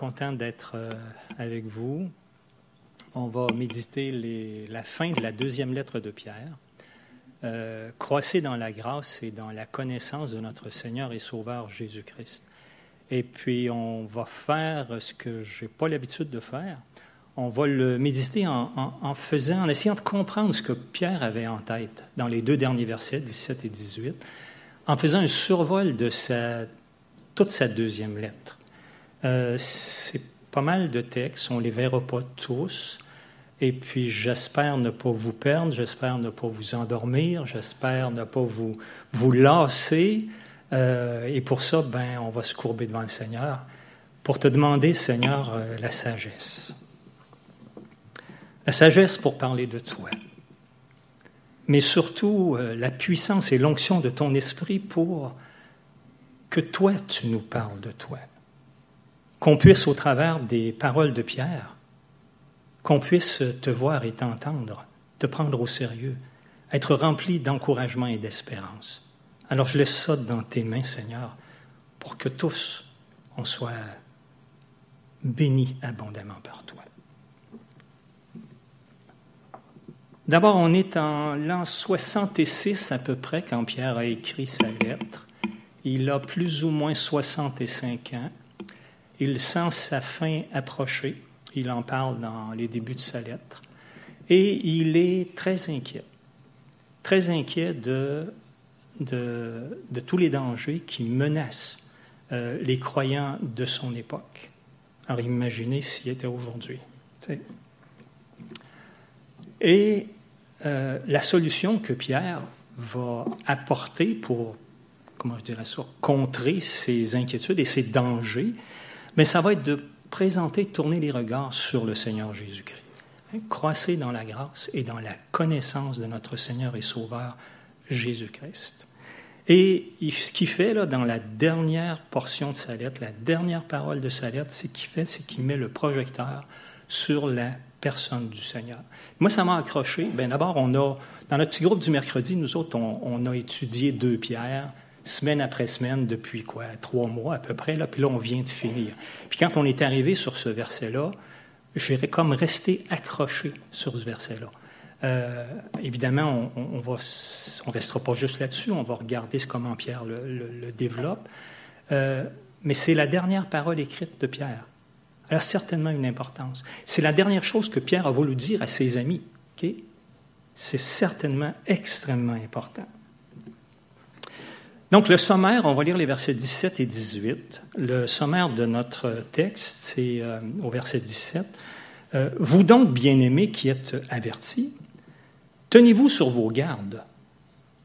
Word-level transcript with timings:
content 0.00 0.32
d'être 0.32 0.72
euh, 0.76 0.90
avec 1.36 1.66
vous. 1.66 2.08
On 3.14 3.26
va 3.26 3.46
méditer 3.54 4.66
la 4.70 4.82
fin 4.82 5.10
de 5.10 5.20
la 5.20 5.30
deuxième 5.30 5.74
lettre 5.74 6.00
de 6.00 6.10
Pierre. 6.10 6.56
Euh, 7.44 7.90
croissez 7.98 8.40
dans 8.40 8.56
la 8.56 8.72
grâce 8.72 9.22
et 9.22 9.30
dans 9.30 9.50
la 9.50 9.66
connaissance 9.66 10.32
de 10.32 10.40
notre 10.40 10.70
Seigneur 10.70 11.12
et 11.12 11.18
Sauveur 11.18 11.68
Jésus-Christ. 11.68 12.44
Et 13.10 13.22
puis, 13.22 13.68
on 13.68 14.06
va 14.06 14.24
faire 14.24 14.86
ce 15.00 15.12
que 15.12 15.42
je 15.42 15.64
n'ai 15.64 15.68
pas 15.68 15.86
l'habitude 15.86 16.30
de 16.30 16.40
faire. 16.40 16.78
On 17.36 17.50
va 17.50 17.66
le 17.66 17.98
méditer 17.98 18.46
en, 18.46 19.14
faisant, 19.14 19.64
en 19.64 19.68
essayant 19.68 19.96
de 19.96 20.00
comprendre 20.00 20.54
ce 20.54 20.62
que 20.62 20.72
Pierre 20.72 21.22
avait 21.22 21.46
en 21.46 21.58
tête 21.58 22.04
dans 22.16 22.26
les 22.26 22.40
deux 22.40 22.56
derniers 22.56 22.86
versets, 22.86 23.20
17 23.20 23.66
et 23.66 23.68
18, 23.68 24.26
en 24.86 24.96
faisant 24.96 25.18
un 25.18 25.28
survol 25.28 25.94
de 25.94 26.08
toute 27.34 27.50
sa 27.50 27.68
deuxième 27.68 28.16
lettre. 28.16 28.59
Euh, 29.24 29.56
c'est 29.58 30.22
pas 30.50 30.62
mal 30.62 30.90
de 30.90 31.00
textes, 31.00 31.50
on 31.50 31.58
les 31.58 31.70
verra 31.70 32.00
pas 32.00 32.22
tous. 32.36 32.98
Et 33.60 33.72
puis, 33.72 34.08
j'espère 34.08 34.78
ne 34.78 34.90
pas 34.90 35.10
vous 35.10 35.34
perdre, 35.34 35.72
j'espère 35.72 36.18
ne 36.18 36.30
pas 36.30 36.48
vous 36.48 36.74
endormir, 36.74 37.46
j'espère 37.46 38.10
ne 38.10 38.24
pas 38.24 38.40
vous, 38.40 38.78
vous 39.12 39.32
lasser. 39.32 40.26
Euh, 40.72 41.26
et 41.26 41.40
pour 41.40 41.62
ça, 41.62 41.82
ben, 41.82 42.18
on 42.20 42.30
va 42.30 42.42
se 42.42 42.54
courber 42.54 42.86
devant 42.86 43.02
le 43.02 43.08
Seigneur 43.08 43.60
pour 44.22 44.38
te 44.38 44.48
demander, 44.48 44.94
Seigneur, 44.94 45.52
euh, 45.54 45.76
la 45.78 45.90
sagesse. 45.90 46.74
La 48.66 48.72
sagesse 48.72 49.18
pour 49.18 49.36
parler 49.36 49.66
de 49.66 49.78
toi. 49.78 50.08
Mais 51.68 51.80
surtout, 51.80 52.58
la 52.58 52.90
puissance 52.90 53.52
et 53.52 53.58
l'onction 53.58 54.00
de 54.00 54.10
ton 54.10 54.34
esprit 54.34 54.80
pour 54.80 55.36
que 56.48 56.60
toi, 56.60 56.94
tu 57.06 57.28
nous 57.28 57.38
parles 57.38 57.78
de 57.80 57.92
toi 57.92 58.18
qu'on 59.40 59.56
puisse, 59.56 59.88
au 59.88 59.94
travers 59.94 60.38
des 60.38 60.72
paroles 60.72 61.14
de 61.14 61.22
Pierre, 61.22 61.74
qu'on 62.82 63.00
puisse 63.00 63.42
te 63.60 63.70
voir 63.70 64.04
et 64.04 64.12
t'entendre, 64.12 64.82
te 65.18 65.26
prendre 65.26 65.60
au 65.60 65.66
sérieux, 65.66 66.16
être 66.72 66.94
rempli 66.94 67.40
d'encouragement 67.40 68.06
et 68.06 68.18
d'espérance. 68.18 69.10
Alors 69.48 69.66
je 69.66 69.78
laisse 69.78 69.96
ça 69.96 70.16
dans 70.16 70.42
tes 70.42 70.62
mains, 70.62 70.84
Seigneur, 70.84 71.36
pour 71.98 72.16
que 72.16 72.28
tous, 72.28 72.84
on 73.36 73.44
soit 73.44 73.72
bénis 75.24 75.76
abondamment 75.82 76.40
par 76.42 76.62
toi. 76.64 76.84
D'abord, 80.28 80.56
on 80.56 80.72
est 80.72 80.96
en 80.96 81.34
l'an 81.34 81.64
66 81.64 82.92
à 82.92 82.98
peu 82.98 83.16
près 83.16 83.42
quand 83.42 83.64
Pierre 83.64 83.96
a 83.96 84.04
écrit 84.04 84.46
sa 84.46 84.68
lettre. 84.84 85.26
Il 85.82 86.08
a 86.08 86.20
plus 86.20 86.62
ou 86.62 86.70
moins 86.70 86.94
65 86.94 88.12
ans. 88.14 88.30
Il 89.20 89.38
sent 89.38 89.70
sa 89.70 90.00
fin 90.00 90.42
approcher. 90.52 91.22
Il 91.54 91.70
en 91.70 91.82
parle 91.82 92.20
dans 92.20 92.52
les 92.52 92.68
débuts 92.68 92.94
de 92.94 93.00
sa 93.00 93.20
lettre. 93.20 93.62
Et 94.28 94.66
il 94.66 94.96
est 94.96 95.34
très 95.34 95.70
inquiet. 95.70 96.04
Très 97.02 97.30
inquiet 97.30 97.74
de, 97.74 98.32
de, 99.00 100.00
tous 100.06 100.16
les 100.16 100.30
dangers 100.30 100.80
qui 100.80 101.04
menacent 101.04 101.88
euh, 102.32 102.58
les 102.62 102.78
croyants 102.78 103.38
de 103.42 103.66
son 103.66 103.94
époque. 103.94 104.48
Alors 105.08 105.20
imaginez 105.20 105.82
s'il 105.82 106.10
était 106.10 106.26
aujourd'hui. 106.26 106.78
Et 109.60 110.06
euh, 110.64 110.98
la 111.06 111.20
solution 111.20 111.78
que 111.78 111.92
Pierre 111.92 112.42
va 112.76 113.24
apporter 113.46 114.14
pour, 114.14 114.56
comment 115.18 115.38
je 115.38 115.44
dirais 115.44 115.64
ça, 115.64 115.84
contrer 116.00 116.60
ces 116.60 117.16
inquiétudes 117.16 117.58
et 117.58 117.64
ces 117.64 117.82
dangers, 117.82 118.54
mais 119.16 119.24
ça 119.24 119.40
va 119.40 119.52
être 119.52 119.62
de 119.62 119.84
présenter, 120.10 120.66
tourner 120.66 121.00
les 121.00 121.10
regards 121.10 121.54
sur 121.54 121.84
le 121.84 121.94
Seigneur 121.94 122.34
Jésus-Christ. 122.34 122.82
Hein, 123.34 123.38
croissez 123.48 123.96
dans 123.96 124.12
la 124.12 124.24
grâce 124.24 124.70
et 124.72 124.82
dans 124.82 124.98
la 124.98 125.14
connaissance 125.30 125.98
de 126.00 126.06
notre 126.06 126.36
Seigneur 126.36 126.76
et 126.76 126.82
Sauveur 126.82 127.36
Jésus-Christ. 127.88 128.86
Et 129.48 129.94
ce 130.10 130.32
qu'il 130.32 130.46
fait 130.46 130.74
là, 130.74 130.86
dans 130.86 131.04
la 131.04 131.18
dernière 131.18 132.00
portion 132.02 132.52
de 132.52 132.56
sa 132.56 132.76
lettre, 132.76 133.00
la 133.00 133.10
dernière 133.10 133.64
parole 133.64 134.00
de 134.00 134.08
sa 134.08 134.30
lettre, 134.30 134.50
c'est 134.50 134.72
qu'il 134.72 134.88
fait, 134.88 135.04
c'est 135.04 135.26
qu'il 135.26 135.42
met 135.42 135.56
le 135.56 135.68
projecteur 135.68 136.44
sur 136.86 137.26
la 137.26 137.52
personne 137.80 138.28
du 138.28 138.40
Seigneur. 138.40 138.78
Moi, 139.18 139.30
ça 139.30 139.44
m'a 139.44 139.56
accroché. 139.56 140.04
Bien, 140.12 140.28
d'abord, 140.28 140.56
on 140.56 140.68
a, 140.74 140.96
dans 141.28 141.38
notre 141.38 141.50
petit 141.50 141.64
groupe 141.64 141.80
du 141.80 141.90
mercredi, 141.90 142.36
nous 142.36 142.56
autres, 142.56 142.76
on, 142.76 143.00
on 143.02 143.26
a 143.26 143.34
étudié 143.34 143.90
deux 143.92 144.18
pierres 144.18 144.72
semaine 145.04 145.40
après 145.40 145.66
semaine 145.66 146.06
depuis 146.06 146.42
quoi, 146.42 146.64
trois 146.80 147.08
mois 147.08 147.34
à 147.34 147.38
peu 147.38 147.54
près, 147.54 147.76
là, 147.76 147.86
puis 147.86 148.02
là, 148.02 148.08
on 148.08 148.18
vient 148.18 148.42
de 148.42 148.48
finir. 148.48 148.92
Puis 149.28 149.38
quand 149.38 149.56
on 149.56 149.64
est 149.64 149.82
arrivé 149.82 150.14
sur 150.14 150.36
ce 150.36 150.48
verset-là, 150.48 151.12
j'ai 151.76 151.98
comme 152.08 152.32
resté 152.32 152.84
accroché 152.90 153.52
sur 153.70 153.92
ce 153.92 154.04
verset-là. 154.04 154.50
Euh, 155.02 155.46
évidemment, 155.82 156.50
on 156.56 156.78
ne 156.78 156.82
on 157.66 157.70
restera 157.70 158.00
pas 158.00 158.12
juste 158.12 158.40
là-dessus, 158.40 158.70
on 158.70 158.82
va 158.82 158.94
regarder 158.94 159.38
comment 159.38 159.74
Pierre 159.76 160.04
le, 160.04 160.72
développe. 160.72 161.28
Euh, 161.92 162.24
mais 162.62 162.74
c'est 162.74 162.94
la 162.94 163.06
dernière 163.06 163.46
parole 163.46 163.80
écrite 163.80 164.20
de 164.20 164.26
Pierre. 164.26 164.66
Elle 165.28 165.36
a 165.36 165.40
certainement 165.40 165.90
une 165.90 166.04
importance. 166.04 166.62
C'est 166.84 167.02
la 167.02 167.12
dernière 167.12 167.44
chose 167.44 167.68
que 167.68 167.80
Pierre 167.80 168.06
a 168.06 168.10
voulu 168.10 168.34
dire 168.34 168.60
à 168.62 168.66
ses 168.66 168.98
amis. 168.98 169.22
C'est 170.54 170.78
certainement 170.78 171.54
extrêmement 171.66 172.32
important. 172.32 172.86
Donc, 174.90 175.08
le 175.08 175.16
sommaire, 175.16 175.66
on 175.66 175.74
va 175.74 175.84
lire 175.84 175.96
les 175.96 176.06
versets 176.06 176.34
17 176.34 176.80
et 176.80 176.86
18. 176.86 177.62
Le 177.76 178.08
sommaire 178.08 178.48
de 178.48 178.66
notre 178.66 179.24
texte, 179.30 179.78
c'est 179.84 180.20
euh, 180.20 180.40
au 180.62 180.70
verset 180.70 180.98
17. 180.98 181.46
Euh, 182.14 182.30
vous 182.40 182.64
donc, 182.64 182.92
bien-aimés 182.92 183.52
qui 183.52 183.68
êtes 183.68 183.94
avertis, 184.10 184.72
tenez-vous 185.70 186.08
sur 186.08 186.30
vos 186.30 186.50
gardes, 186.50 187.00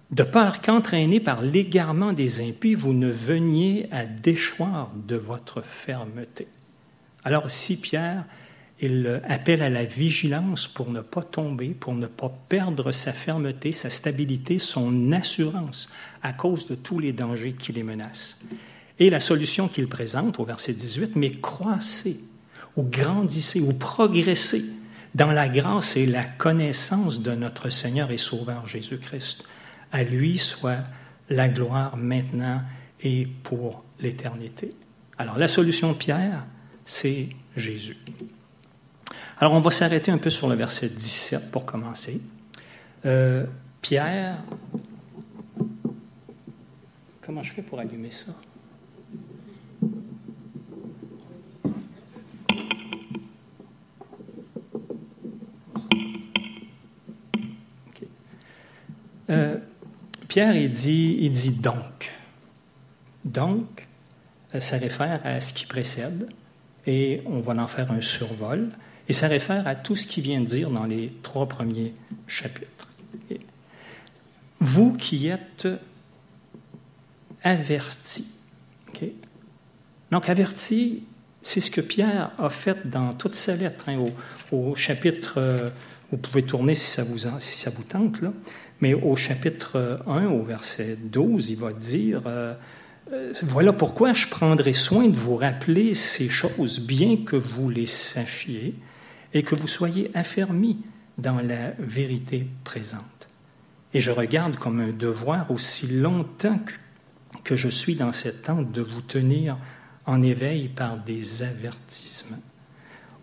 de 0.10 0.24
peur 0.24 0.62
qu'entraînés 0.62 1.20
par 1.20 1.44
l'égarement 1.44 2.12
des 2.12 2.42
impies, 2.42 2.74
vous 2.74 2.94
ne 2.94 3.12
veniez 3.12 3.88
à 3.92 4.06
déchoir 4.06 4.90
de 5.08 5.16
votre 5.16 5.62
fermeté. 5.62 6.48
Alors, 7.24 7.52
si 7.52 7.80
Pierre 7.80 8.26
il 8.82 9.22
appelle 9.28 9.62
à 9.62 9.70
la 9.70 9.86
vigilance 9.86 10.68
pour 10.68 10.92
ne 10.92 11.00
pas 11.00 11.22
tomber, 11.22 11.70
pour 11.70 11.94
ne 11.94 12.08
pas 12.08 12.32
perdre 12.50 12.92
sa 12.92 13.14
fermeté, 13.14 13.72
sa 13.72 13.90
stabilité, 13.90 14.60
son 14.60 15.14
assurance 15.14 15.90
à 16.26 16.34
cause 16.34 16.66
de 16.66 16.74
tous 16.74 16.98
les 16.98 17.14
dangers 17.14 17.54
qui 17.54 17.72
les 17.72 17.84
menacent. 17.84 18.40
Et 18.98 19.12
la 19.12 19.20
solution 19.20 19.68
qu'il 19.68 19.88
présente 19.88 20.40
au 20.40 20.46
verset 20.46 20.74
18, 20.74 21.16
mais 21.16 21.36
croissez 21.36 22.20
ou 22.76 22.82
grandissez 22.82 23.62
ou 23.62 23.74
progressez 23.74 24.66
dans 25.14 25.32
la 25.32 25.48
grâce 25.48 25.96
et 25.96 26.08
la 26.08 26.24
connaissance 26.24 27.22
de 27.22 27.32
notre 27.36 27.70
Seigneur 27.70 28.10
et 28.10 28.18
Sauveur 28.18 28.68
Jésus-Christ. 28.68 29.44
À 29.92 30.04
lui 30.04 30.40
soit 30.40 30.84
la 31.30 31.48
gloire 31.48 31.96
maintenant 31.96 32.62
et 33.04 33.28
pour 33.44 33.84
l'éternité. 34.00 34.74
Alors 35.20 35.38
la 35.38 35.48
solution 35.48 35.92
de 35.92 35.98
Pierre, 35.98 36.44
c'est 36.86 37.30
Jésus. 37.56 37.98
Alors, 39.38 39.54
on 39.54 39.60
va 39.60 39.70
s'arrêter 39.70 40.12
un 40.12 40.18
peu 40.18 40.30
sur 40.32 40.48
le 40.48 40.56
verset 40.56 40.90
17 40.90 41.52
pour 41.52 41.66
commencer. 41.66 42.22
Euh, 43.06 43.46
Pierre, 43.82 44.38
comment 47.26 47.42
je 47.42 47.52
fais 47.52 47.64
pour 47.64 47.80
allumer 47.80 48.12
ça? 48.12 48.34
Euh, 59.32 59.58
Pierre, 60.28 60.56
il 60.56 60.70
dit, 60.70 61.18
il 61.20 61.32
dit 61.32 61.60
donc. 61.60 62.12
Donc, 63.24 63.88
euh, 64.54 64.60
ça 64.60 64.78
réfère 64.78 65.22
à 65.26 65.42
ce 65.42 65.52
qui 65.52 65.66
précède 65.66 66.30
et 66.86 67.24
on 67.26 67.40
va 67.40 67.54
en 67.54 67.68
faire 67.68 67.92
un 67.92 68.02
survol. 68.02 68.70
Et 69.10 69.14
ça 69.14 69.28
réfère 69.28 69.68
à 69.68 69.74
tout 69.74 69.96
ce 69.96 70.06
qu'il 70.06 70.24
vient 70.24 70.42
de 70.42 70.46
dire 70.46 70.70
dans 70.70 70.86
les 70.86 71.12
trois 71.24 71.48
premiers 71.48 71.94
chapitres. 72.28 72.90
Vous 74.60 74.94
qui 74.94 75.28
êtes 75.28 75.68
avertis. 77.46 78.28
Donc, 80.12 80.30
avertis, 80.30 81.04
c'est 81.42 81.62
ce 81.62 81.72
que 81.72 81.82
Pierre 81.82 82.32
a 82.38 82.50
fait 82.50 82.88
dans 82.88 83.14
toute 83.14 83.36
sa 83.36 83.56
lettre, 83.56 83.86
hein, 83.88 84.04
au, 84.52 84.76
chapitre, 84.76 85.36
euh, 85.38 85.70
vous 86.12 86.18
pouvez 86.18 86.44
tourner 86.44 86.76
si 86.76 86.90
ça 86.92 87.04
vous, 87.04 87.20
si 87.40 87.60
ça 87.60 87.70
vous 87.70 87.84
tente, 87.84 88.22
là, 88.22 88.34
mais 88.82 88.94
au 88.94 89.16
chapitre 89.16 90.02
1, 90.08 90.28
au 90.28 90.42
verset 90.42 90.98
12, 91.02 91.50
il 91.50 91.58
va 91.58 91.74
dire 91.74 92.22
euh, 92.26 92.54
euh, 93.12 93.34
Voilà 93.44 93.74
pourquoi 93.74 94.14
je 94.14 94.28
prendrai 94.28 94.74
soin 94.74 95.08
de 95.08 95.16
vous 95.16 95.36
rappeler 95.36 95.94
ces 95.94 96.30
choses, 96.30 96.80
bien 96.80 97.18
que 97.18 97.36
vous 97.36 97.70
les 97.70 97.88
sachiez, 97.88 98.76
et 99.34 99.44
que 99.44 99.56
vous 99.56 99.68
soyez 99.68 100.12
affermis 100.14 100.78
dans 101.18 101.42
la 101.42 101.72
vérité 101.80 102.48
présente. 102.64 103.02
Et 103.94 104.02
je 104.02 104.12
regarde 104.12 104.56
comme 104.58 104.80
un 104.80 104.92
devoir 104.92 105.50
aussi 105.52 105.88
longtemps 105.88 106.60
que, 107.46 107.56
je 107.56 107.70
suis 107.70 107.96
dans 107.96 108.12
cette 108.12 108.42
tente 108.42 108.72
de 108.72 108.82
vous 108.82 109.02
tenir 109.02 109.58
en 110.06 110.22
éveil 110.22 110.68
par 110.68 110.98
des 110.98 111.44
avertissements. 111.44 112.42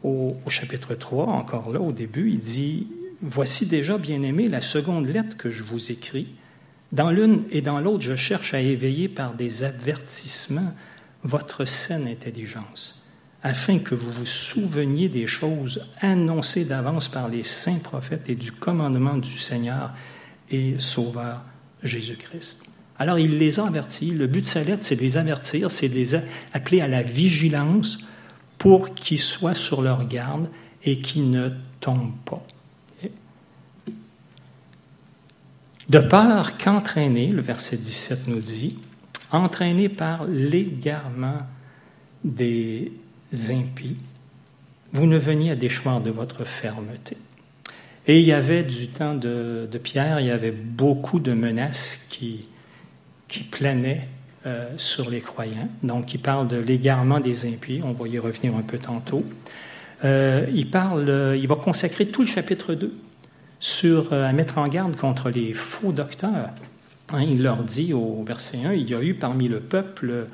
Au, 0.02 0.36
au, 0.46 0.50
chapitre 0.50 0.94
3, 0.94 1.26
encore 1.26 1.70
là, 1.70 1.80
au 1.80 1.92
début, 1.92 2.30
il 2.30 2.38
dit, 2.38 2.86
Voici 3.24 3.66
déjà, 3.66 3.98
bien-aimé, 3.98 4.48
la 4.48 4.60
seconde 4.60 5.06
lettre 5.06 5.36
que 5.36 5.48
je 5.48 5.62
vous 5.62 5.92
écris. 5.92 6.28
Dans 6.90 7.10
l'une 7.10 7.44
et 7.52 7.60
dans 7.60 7.80
l'autre, 7.80 8.02
je 8.02 8.16
cherche 8.16 8.52
à 8.52 8.60
éveiller 8.60 9.08
par 9.08 9.34
des 9.34 9.62
avertissements 9.62 10.74
votre 11.22 11.64
saine 11.64 12.08
intelligence, 12.08 13.06
afin 13.44 13.78
que 13.78 13.94
vous 13.94 14.12
vous 14.12 14.26
souveniez 14.26 15.08
des 15.08 15.28
choses 15.28 15.88
annoncées 16.00 16.64
d'avance 16.64 17.08
par 17.08 17.28
les 17.28 17.44
saints 17.44 17.78
prophètes 17.78 18.28
et 18.28 18.34
du 18.34 18.50
commandement 18.50 19.16
du 19.16 19.38
Seigneur 19.38 19.92
et 20.50 20.78
Sauveur 20.78 21.44
Jésus-Christ. 21.84 22.71
Alors 23.02 23.18
il 23.18 23.36
les 23.38 23.58
a 23.58 23.66
avertis. 23.66 24.12
Le 24.12 24.28
but 24.28 24.42
de 24.42 24.46
sa 24.46 24.62
lettre, 24.62 24.84
c'est 24.84 24.94
de 24.94 25.00
les 25.00 25.18
avertir, 25.18 25.72
c'est 25.72 25.88
de 25.88 25.94
les 25.94 26.14
appeler 26.52 26.80
à 26.80 26.86
la 26.86 27.02
vigilance 27.02 27.98
pour 28.58 28.94
qu'ils 28.94 29.18
soient 29.18 29.54
sur 29.54 29.82
leur 29.82 30.06
garde 30.06 30.48
et 30.84 31.00
qu'ils 31.00 31.28
ne 31.28 31.50
tombent 31.80 32.14
pas. 32.24 32.46
De 35.88 35.98
peur 35.98 36.56
qu'entraîné, 36.58 37.26
le 37.26 37.42
verset 37.42 37.76
17 37.76 38.28
nous 38.28 38.38
dit, 38.38 38.78
entraîné 39.32 39.88
par 39.88 40.24
l'égarement 40.28 41.40
des 42.22 42.92
impies, 43.50 43.96
vous 44.92 45.08
ne 45.08 45.18
veniez 45.18 45.50
à 45.50 45.56
déchoir 45.56 46.00
de 46.00 46.12
votre 46.12 46.44
fermeté. 46.44 47.16
Et 48.06 48.20
il 48.20 48.24
y 48.24 48.32
avait 48.32 48.62
du 48.62 48.86
temps 48.86 49.16
de, 49.16 49.68
Pierre, 49.82 50.20
il 50.20 50.28
y 50.28 50.30
avait 50.30 50.52
beaucoup 50.52 51.18
de 51.18 51.32
menaces 51.32 52.06
qui, 52.08 52.46
qui 53.32 53.44
planaient 53.44 54.06
euh, 54.46 54.68
sur 54.76 55.10
les 55.10 55.20
croyants. 55.20 55.68
Donc, 55.82 56.14
il 56.14 56.18
parle 56.20 56.46
de 56.46 56.58
l'égarement 56.58 57.18
des 57.18 57.46
impies, 57.46 57.80
on 57.82 57.92
va 57.92 58.06
y 58.06 58.18
revenir 58.18 58.54
un 58.54 58.62
peu 58.62 58.78
tantôt. 58.78 59.24
Euh, 60.04 60.46
il, 60.54 60.70
parle, 60.70 61.36
il 61.40 61.48
va 61.48 61.56
consacrer 61.56 62.06
tout 62.06 62.22
le 62.22 62.26
chapitre 62.26 62.74
2 62.74 62.92
sur, 63.62 64.12
euh, 64.12 64.26
à 64.26 64.32
mettre 64.32 64.58
en 64.58 64.66
garde 64.68 64.96
contre 64.96 65.30
les 65.30 65.54
faux 65.54 65.92
docteurs. 65.92 66.50
Hein, 67.12 67.22
il 67.22 67.42
leur 67.42 67.62
dit 67.62 67.94
au 67.94 68.22
verset 68.24 68.58
1, 68.64 68.72
il 68.74 68.90
y 68.90 68.94
a 68.94 69.00
eu 69.02 69.14
parmi 69.14 69.48
le 69.48 69.60
peuple 69.60 70.26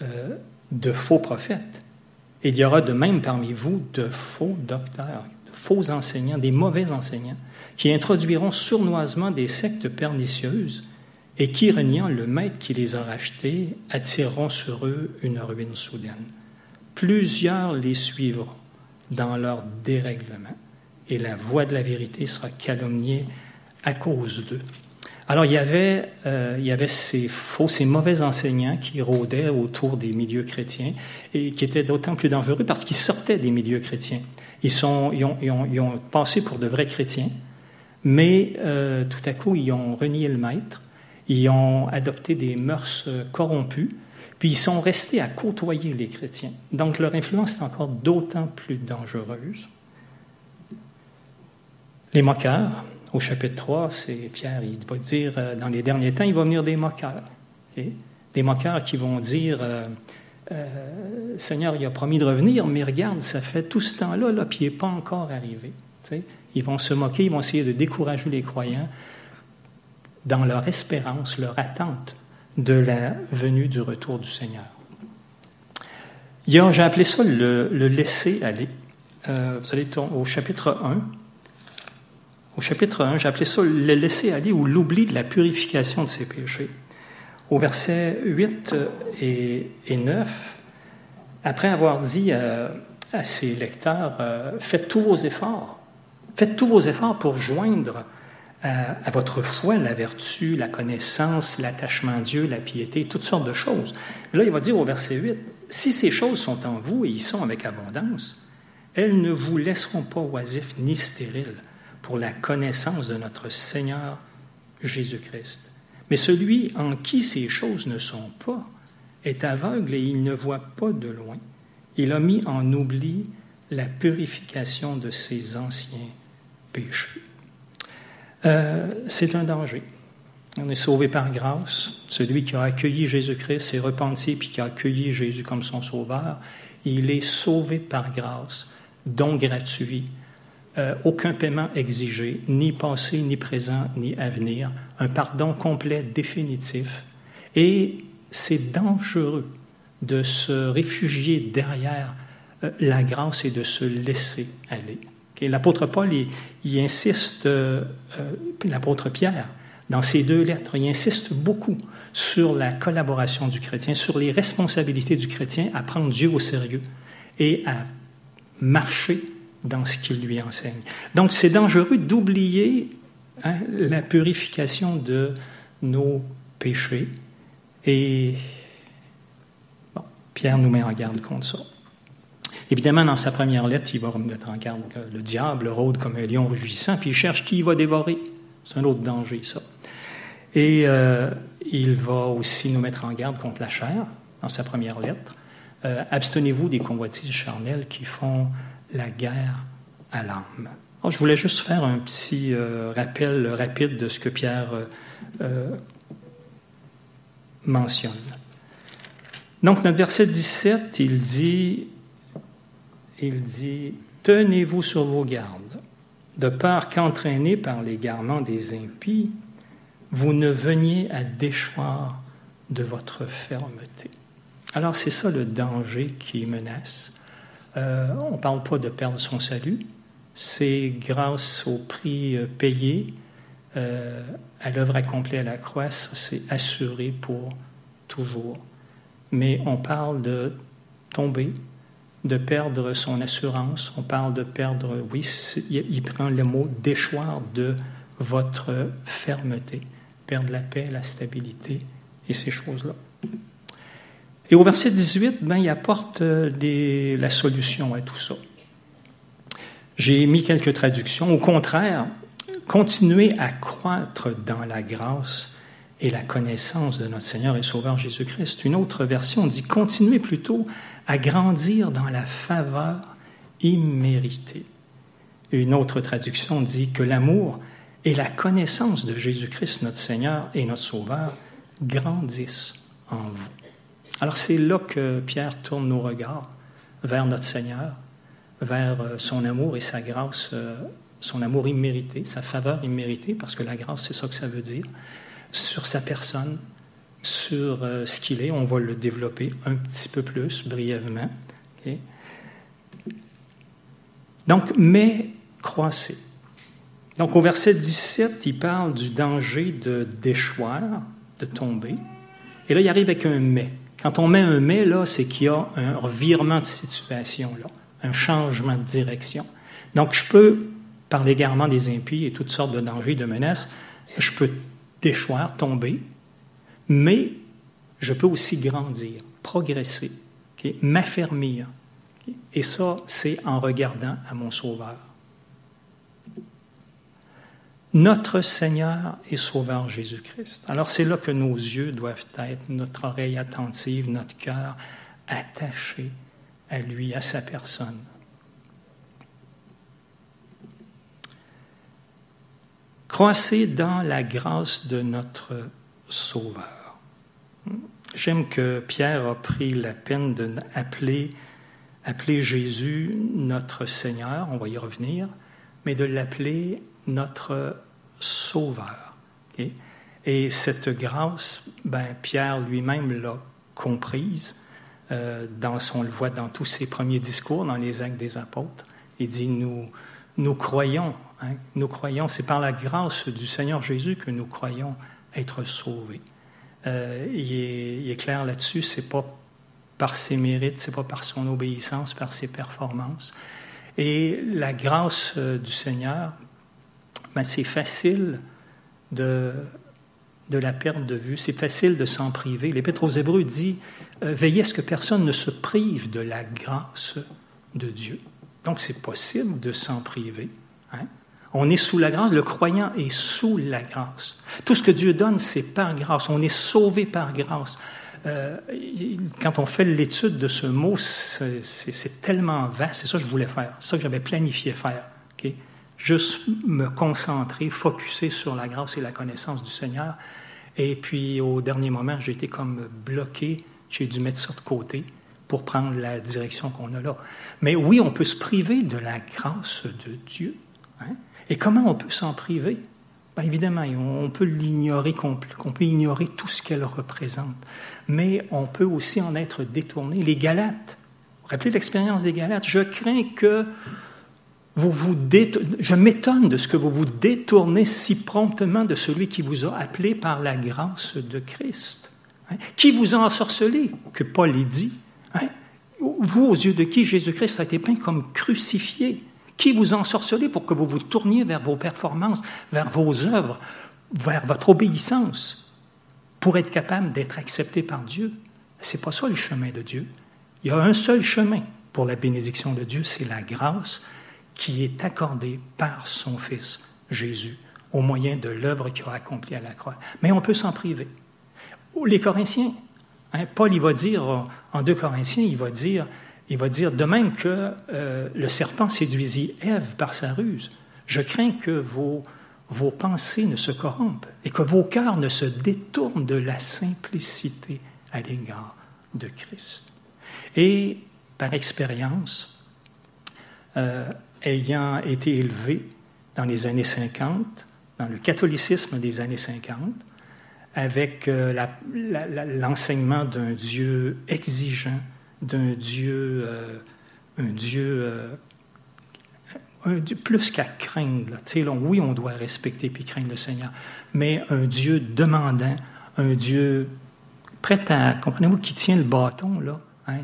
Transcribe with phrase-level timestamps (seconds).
[0.00, 0.36] euh,
[0.70, 1.82] de faux prophètes.
[2.44, 6.52] Et il y aura de même parmi vous de faux docteurs, de faux enseignants, des
[6.52, 7.36] mauvais enseignants,
[7.76, 10.82] qui introduiront sournoisement des sectes pernicieuses
[11.38, 16.24] et qui, reniant le maître qui les a rachetés, attireront sur eux une ruine soudaine.
[16.94, 18.48] Plusieurs les suivront
[19.10, 20.56] dans leur dérèglement
[21.08, 23.24] et la voix de la vérité sera calomniée
[23.84, 24.60] à cause d'eux.
[25.28, 29.48] Alors il y avait, euh, il y avait ces faux, ces mauvais enseignants qui rôdaient
[29.48, 30.92] autour des milieux chrétiens
[31.32, 34.20] et qui étaient d'autant plus dangereux parce qu'ils sortaient des milieux chrétiens.
[34.62, 37.28] Ils, sont, ils, ont, ils, ont, passé pour de vrais chrétiens,
[38.04, 40.82] mais euh, tout à coup, ils ont renié le maître,
[41.32, 43.90] ils ont adopté des mœurs euh, corrompues,
[44.38, 46.52] puis ils sont restés à côtoyer les chrétiens.
[46.72, 49.68] Donc leur influence est encore d'autant plus dangereuse.
[52.12, 56.24] Les moqueurs, au chapitre 3, c'est Pierre, il va dire, euh, dans les derniers temps,
[56.24, 57.24] il va venir des moqueurs.
[57.76, 59.86] Des moqueurs qui vont dire, euh,
[61.38, 64.58] Seigneur, il a promis de revenir, mais regarde, ça fait tout ce temps-là, là, puis
[64.62, 65.72] il n'est pas encore arrivé.
[66.54, 68.88] Ils vont se moquer, ils vont essayer de décourager les croyants
[70.26, 72.16] dans leur espérance, leur attente
[72.56, 74.64] de la venue du retour du Seigneur.
[76.46, 78.68] J'ai appelé ça le, laisser aller.
[79.26, 81.02] vous allez au chapitre 1,
[82.56, 86.08] au chapitre 1, j'ai appelé ça le laisser aller ou l'oubli de la purification de
[86.08, 86.68] ses péchés.
[87.48, 88.74] Au verset 8
[89.20, 90.58] et, 9,
[91.44, 95.78] après avoir dit à, ses lecteurs, euh, faites tous vos efforts,
[96.34, 98.04] faites tous vos efforts pour joindre
[98.62, 103.52] à, votre foi la vertu, la connaissance, l'attachement à Dieu, la piété, toutes sortes de
[103.52, 103.92] choses.
[104.32, 105.36] Là, il va dire au verset 8,
[105.68, 108.46] si ces choses sont en vous et y sont avec abondance,
[108.94, 111.56] elles ne vous laisseront pas oisifs ni stériles
[112.02, 114.18] pour la connaissance de notre Seigneur
[114.82, 115.70] Jésus-Christ.
[116.10, 118.64] Mais celui en qui ces choses ne sont pas
[119.24, 121.36] est aveugle et il ne voit pas de loin.
[121.96, 123.24] Il a mis en oubli
[123.70, 126.10] la purification de ses anciens
[126.72, 127.22] péchés.
[128.44, 129.82] Euh, c'est un danger.
[130.60, 131.92] On est sauvé par grâce.
[132.08, 136.38] Celui qui a accueilli Jésus-Christ s'est repenti puis qui a accueilli Jésus comme son sauveur,
[136.84, 138.72] il est sauvé par grâce,
[139.06, 140.04] don gratuit
[140.78, 147.04] euh, aucun paiement exigé, ni passé, ni présent, ni à venir, un pardon complet, définitif.
[147.54, 149.46] Et c'est dangereux
[150.00, 152.14] de se réfugier derrière
[152.64, 154.98] euh, la grâce et de se laisser aller.
[155.48, 157.84] L'apôtre Paul, il, insiste, euh,
[158.64, 159.48] l'apôtre Pierre,
[159.90, 161.76] dans ces deux lettres, il insiste beaucoup
[162.12, 166.82] sur la collaboration du chrétien, sur les responsabilités du chrétien à prendre Dieu au sérieux
[167.38, 167.84] et à
[168.60, 169.22] marcher
[169.64, 170.80] dans ce qu'il lui enseigne.
[171.14, 172.90] Donc c'est dangereux d'oublier
[173.44, 175.34] hein, la purification de
[175.82, 176.22] nos
[176.58, 177.08] péchés.
[177.84, 178.34] Et
[179.94, 180.02] bon,
[180.34, 181.58] Pierre nous met en garde contre ça.
[182.72, 186.16] Évidemment, dans sa première lettre, il va mettre en garde que le diable rôde comme
[186.16, 188.16] un lion rugissant, puis il cherche qui il va dévorer.
[188.64, 189.60] C'est un autre danger, ça.
[190.54, 191.30] Et euh,
[191.70, 194.06] il va aussi nous mettre en garde contre la chair,
[194.40, 195.34] dans sa première lettre.
[195.84, 198.46] Euh, abstenez-vous des convoitises charnelles qui font
[198.94, 199.66] la guerre
[200.10, 200.70] à l'âme.
[201.02, 204.70] Oh, je voulais juste faire un petit euh, rappel rapide de ce que Pierre
[207.66, 208.12] mentionne.
[209.62, 211.88] Donc, notre verset 17, il dit,
[213.22, 215.80] il dit, Tenez-vous sur vos gardes,
[216.38, 219.32] de peur qu'entraînés par l'égarement des impies,
[220.12, 222.22] vous ne veniez à déchoir
[222.70, 224.10] de votre fermeté.
[224.74, 227.18] Alors c'est ça le danger qui menace.
[227.76, 229.86] Euh, on ne parle pas de perdre son salut,
[230.34, 233.14] c'est grâce au prix euh, payé,
[233.76, 234.22] euh,
[234.60, 237.48] à l'œuvre accomplie à la croix, c'est assuré pour
[238.08, 238.58] toujours.
[239.30, 240.52] Mais on parle de
[241.12, 241.52] tomber,
[242.24, 245.26] de perdre son assurance, on parle de perdre, oui,
[245.70, 247.74] il prend le mot déchoir de
[248.18, 249.80] votre fermeté,
[250.26, 251.78] perdre la paix, la stabilité
[252.28, 252.94] et ces choses-là.
[254.50, 258.34] Et au verset 18, ben, il apporte euh, la solution à tout ça.
[259.96, 261.32] J'ai mis quelques traductions.
[261.32, 262.06] Au contraire,
[262.66, 265.54] continuez à croître dans la grâce
[266.02, 268.64] et la connaissance de notre Seigneur et Sauveur Jésus-Christ.
[268.64, 273.00] Une autre version dit continuez plutôt à grandir dans la faveur
[273.60, 274.64] imméritée.
[275.50, 277.56] Une autre traduction dit que l'amour
[278.04, 281.36] et la connaissance de Jésus-Christ, notre Seigneur et notre Sauveur,
[281.82, 282.74] grandissent
[283.10, 283.48] en vous.
[284.20, 286.48] Alors c'est là que Pierre tourne nos regards
[287.02, 287.94] vers notre Seigneur,
[288.60, 290.76] vers euh, son amour et sa grâce, euh,
[291.20, 294.62] son amour immérité, sa faveur imméritée, parce que la grâce, c'est ça que ça veut
[294.62, 294.84] dire,
[295.50, 296.58] sur sa personne,
[297.22, 298.50] sur euh, ce qu'il est.
[298.50, 301.30] On va le développer un petit peu plus brièvement.
[304.46, 306.18] Donc, mais croissez.
[307.18, 310.82] Donc, au verset 17, il parle du danger de déchoir,
[311.38, 311.94] de tomber.
[312.68, 313.70] Et là, il arrive avec un mais.
[314.02, 317.68] Quand on met un mais, là, c'est qu'il y a un revirement de situation, là,
[318.02, 319.46] un changement de direction.
[319.94, 320.58] Donc, je peux,
[321.08, 323.68] par l'égarement des impies et toutes sortes de dangers, de menaces,
[324.18, 324.50] je peux
[325.02, 326.02] déchoir, tomber,
[326.92, 327.32] mais
[327.98, 330.12] je peux aussi grandir, progresser,
[330.80, 331.66] m'affermir.
[332.52, 334.96] Et ça, c'est en regardant à mon Sauveur
[337.94, 340.64] notre Seigneur et Sauveur Jésus-Christ.
[340.68, 344.76] Alors c'est là que nos yeux doivent être, notre oreille attentive, notre cœur
[345.28, 346.10] attaché
[346.70, 347.98] à lui, à sa personne.
[353.08, 355.68] Croissez dans la grâce de notre
[356.08, 356.81] Sauveur.
[358.14, 361.30] J'aime que Pierre a pris la peine d'appeler
[362.04, 365.28] appeler Jésus notre Seigneur, on va y revenir,
[365.86, 367.76] mais de l'appeler notre
[368.20, 369.16] Sauveur.
[370.24, 373.38] Et cette grâce, ben, Pierre lui-même l'a
[373.74, 374.56] comprise.
[375.10, 378.38] Euh, dans son, on le voit dans tous ses premiers discours, dans les actes des
[378.38, 378.86] apôtres.
[379.18, 379.90] Il dit, nous,
[380.36, 384.94] nous croyons, hein, nous croyons, c'est par la grâce du Seigneur Jésus que nous croyons
[385.34, 386.20] être sauvés.
[386.86, 389.24] Euh, il, est, clair là-dessus, c'est pas
[389.98, 393.34] par ses mérites, c'est pas par son obéissance, par ses performances.
[393.98, 396.32] Et la grâce euh, du Seigneur,
[397.34, 398.40] ben, c'est facile
[399.12, 399.52] de,
[400.50, 402.70] de la perte de vue, c'est facile de s'en priver.
[402.70, 403.78] L'Épître aux Hébreux dit
[404.22, 407.14] euh, Veillez à ce que personne ne se prive de la grâce
[407.74, 408.20] de Dieu.
[408.64, 410.48] Donc, c'est possible de s'en priver.
[410.92, 411.06] Hein.
[411.54, 414.38] On est sous la grâce, le croyant est sous la grâce.
[414.64, 416.28] Tout ce que Dieu donne, c'est par grâce.
[416.30, 417.78] On est sauvé par grâce.
[418.24, 418.56] Euh,
[419.40, 423.02] quand on fait l'étude de ce mot, c'est tellement vaste.
[423.02, 425.04] C'est ça que je voulais faire, c'est ça que j'avais planifié faire.
[425.34, 425.56] Okay?
[426.02, 430.16] juste me concentrer, focuser sur la grâce et la connaissance du Seigneur.
[430.76, 433.64] Et puis, au dernier moment, j'ai été comme bloqué.
[433.88, 435.04] J'ai dû mettre ça de côté
[435.46, 437.16] pour prendre la direction qu'on a là.
[437.60, 440.56] Mais oui, on peut se priver de la grâce de Dieu.
[441.00, 441.14] Hein?
[441.50, 442.78] Et comment on peut s'en priver?
[443.36, 447.56] Bien, évidemment, on peut l'ignorer, qu'on peut ignorer tout ce qu'elle représente.
[448.08, 450.22] Mais on peut aussi en être détourné.
[450.22, 450.98] Les Galates,
[451.42, 452.66] vous, rappelez l'expérience des Galates?
[452.66, 453.64] Je crains que
[454.74, 455.16] vous vous
[455.80, 459.76] je m'étonne de ce que vous vous détournez si promptement de celui qui vous a
[459.76, 462.10] appelé par la grâce de Christ.
[462.50, 462.56] Hein?
[462.76, 464.92] Qui vous a ensorcelé, que Paul ait dit.
[465.34, 465.48] Hein?
[466.00, 467.04] Vous, aux yeux de qui?
[467.04, 469.22] Jésus-Christ a été peint comme crucifié.
[469.56, 472.42] Qui vous a ensorcelé pour que vous vous tourniez vers vos performances,
[472.72, 473.60] vers vos œuvres,
[474.12, 475.72] vers votre obéissance,
[476.40, 478.32] pour être capable d'être accepté par Dieu?
[478.80, 480.06] C'est pas ça le chemin de Dieu.
[480.64, 484.02] Il y a un seul chemin pour la bénédiction de Dieu, c'est la grâce
[484.54, 486.80] qui est accordé par son Fils
[487.10, 487.58] Jésus
[487.92, 489.96] au moyen de l'œuvre qu'il a accomplie à la croix.
[490.22, 491.08] Mais on peut s'en priver.
[492.06, 492.72] Les Corinthiens,
[493.32, 496.06] hein, Paul il va dire en 2 Corinthiens, il va dire,
[496.52, 500.70] il va dire de même que euh, le serpent séduisit Ève par sa ruse,
[501.06, 502.22] je crains que vos,
[502.98, 507.80] pensées ne se corrompent et que vos cœurs ne se détournent de la simplicité
[508.12, 508.76] à l'égard
[509.14, 509.94] de Christ.
[510.54, 510.98] Et
[511.38, 512.62] par expérience,
[513.78, 514.10] euh,
[514.42, 515.88] ayant été élevé
[516.34, 517.46] dans les années 50,
[517.98, 519.78] dans le catholicisme des années 50,
[520.74, 521.66] avec euh,
[522.60, 525.00] l'enseignement d'un Dieu exigeant,
[525.42, 526.78] d'un Dieu, euh,
[527.38, 528.34] un Dieu, euh,
[529.84, 531.32] un Dieu plus qu'à craindre.
[531.32, 531.70] Là.
[531.72, 533.70] oui, on doit respecter puis craindre le Seigneur,
[534.14, 535.74] mais un Dieu demandant,
[536.16, 536.88] un Dieu
[537.60, 540.20] prêt à, comprenez-vous, qui tient le bâton, là, hein?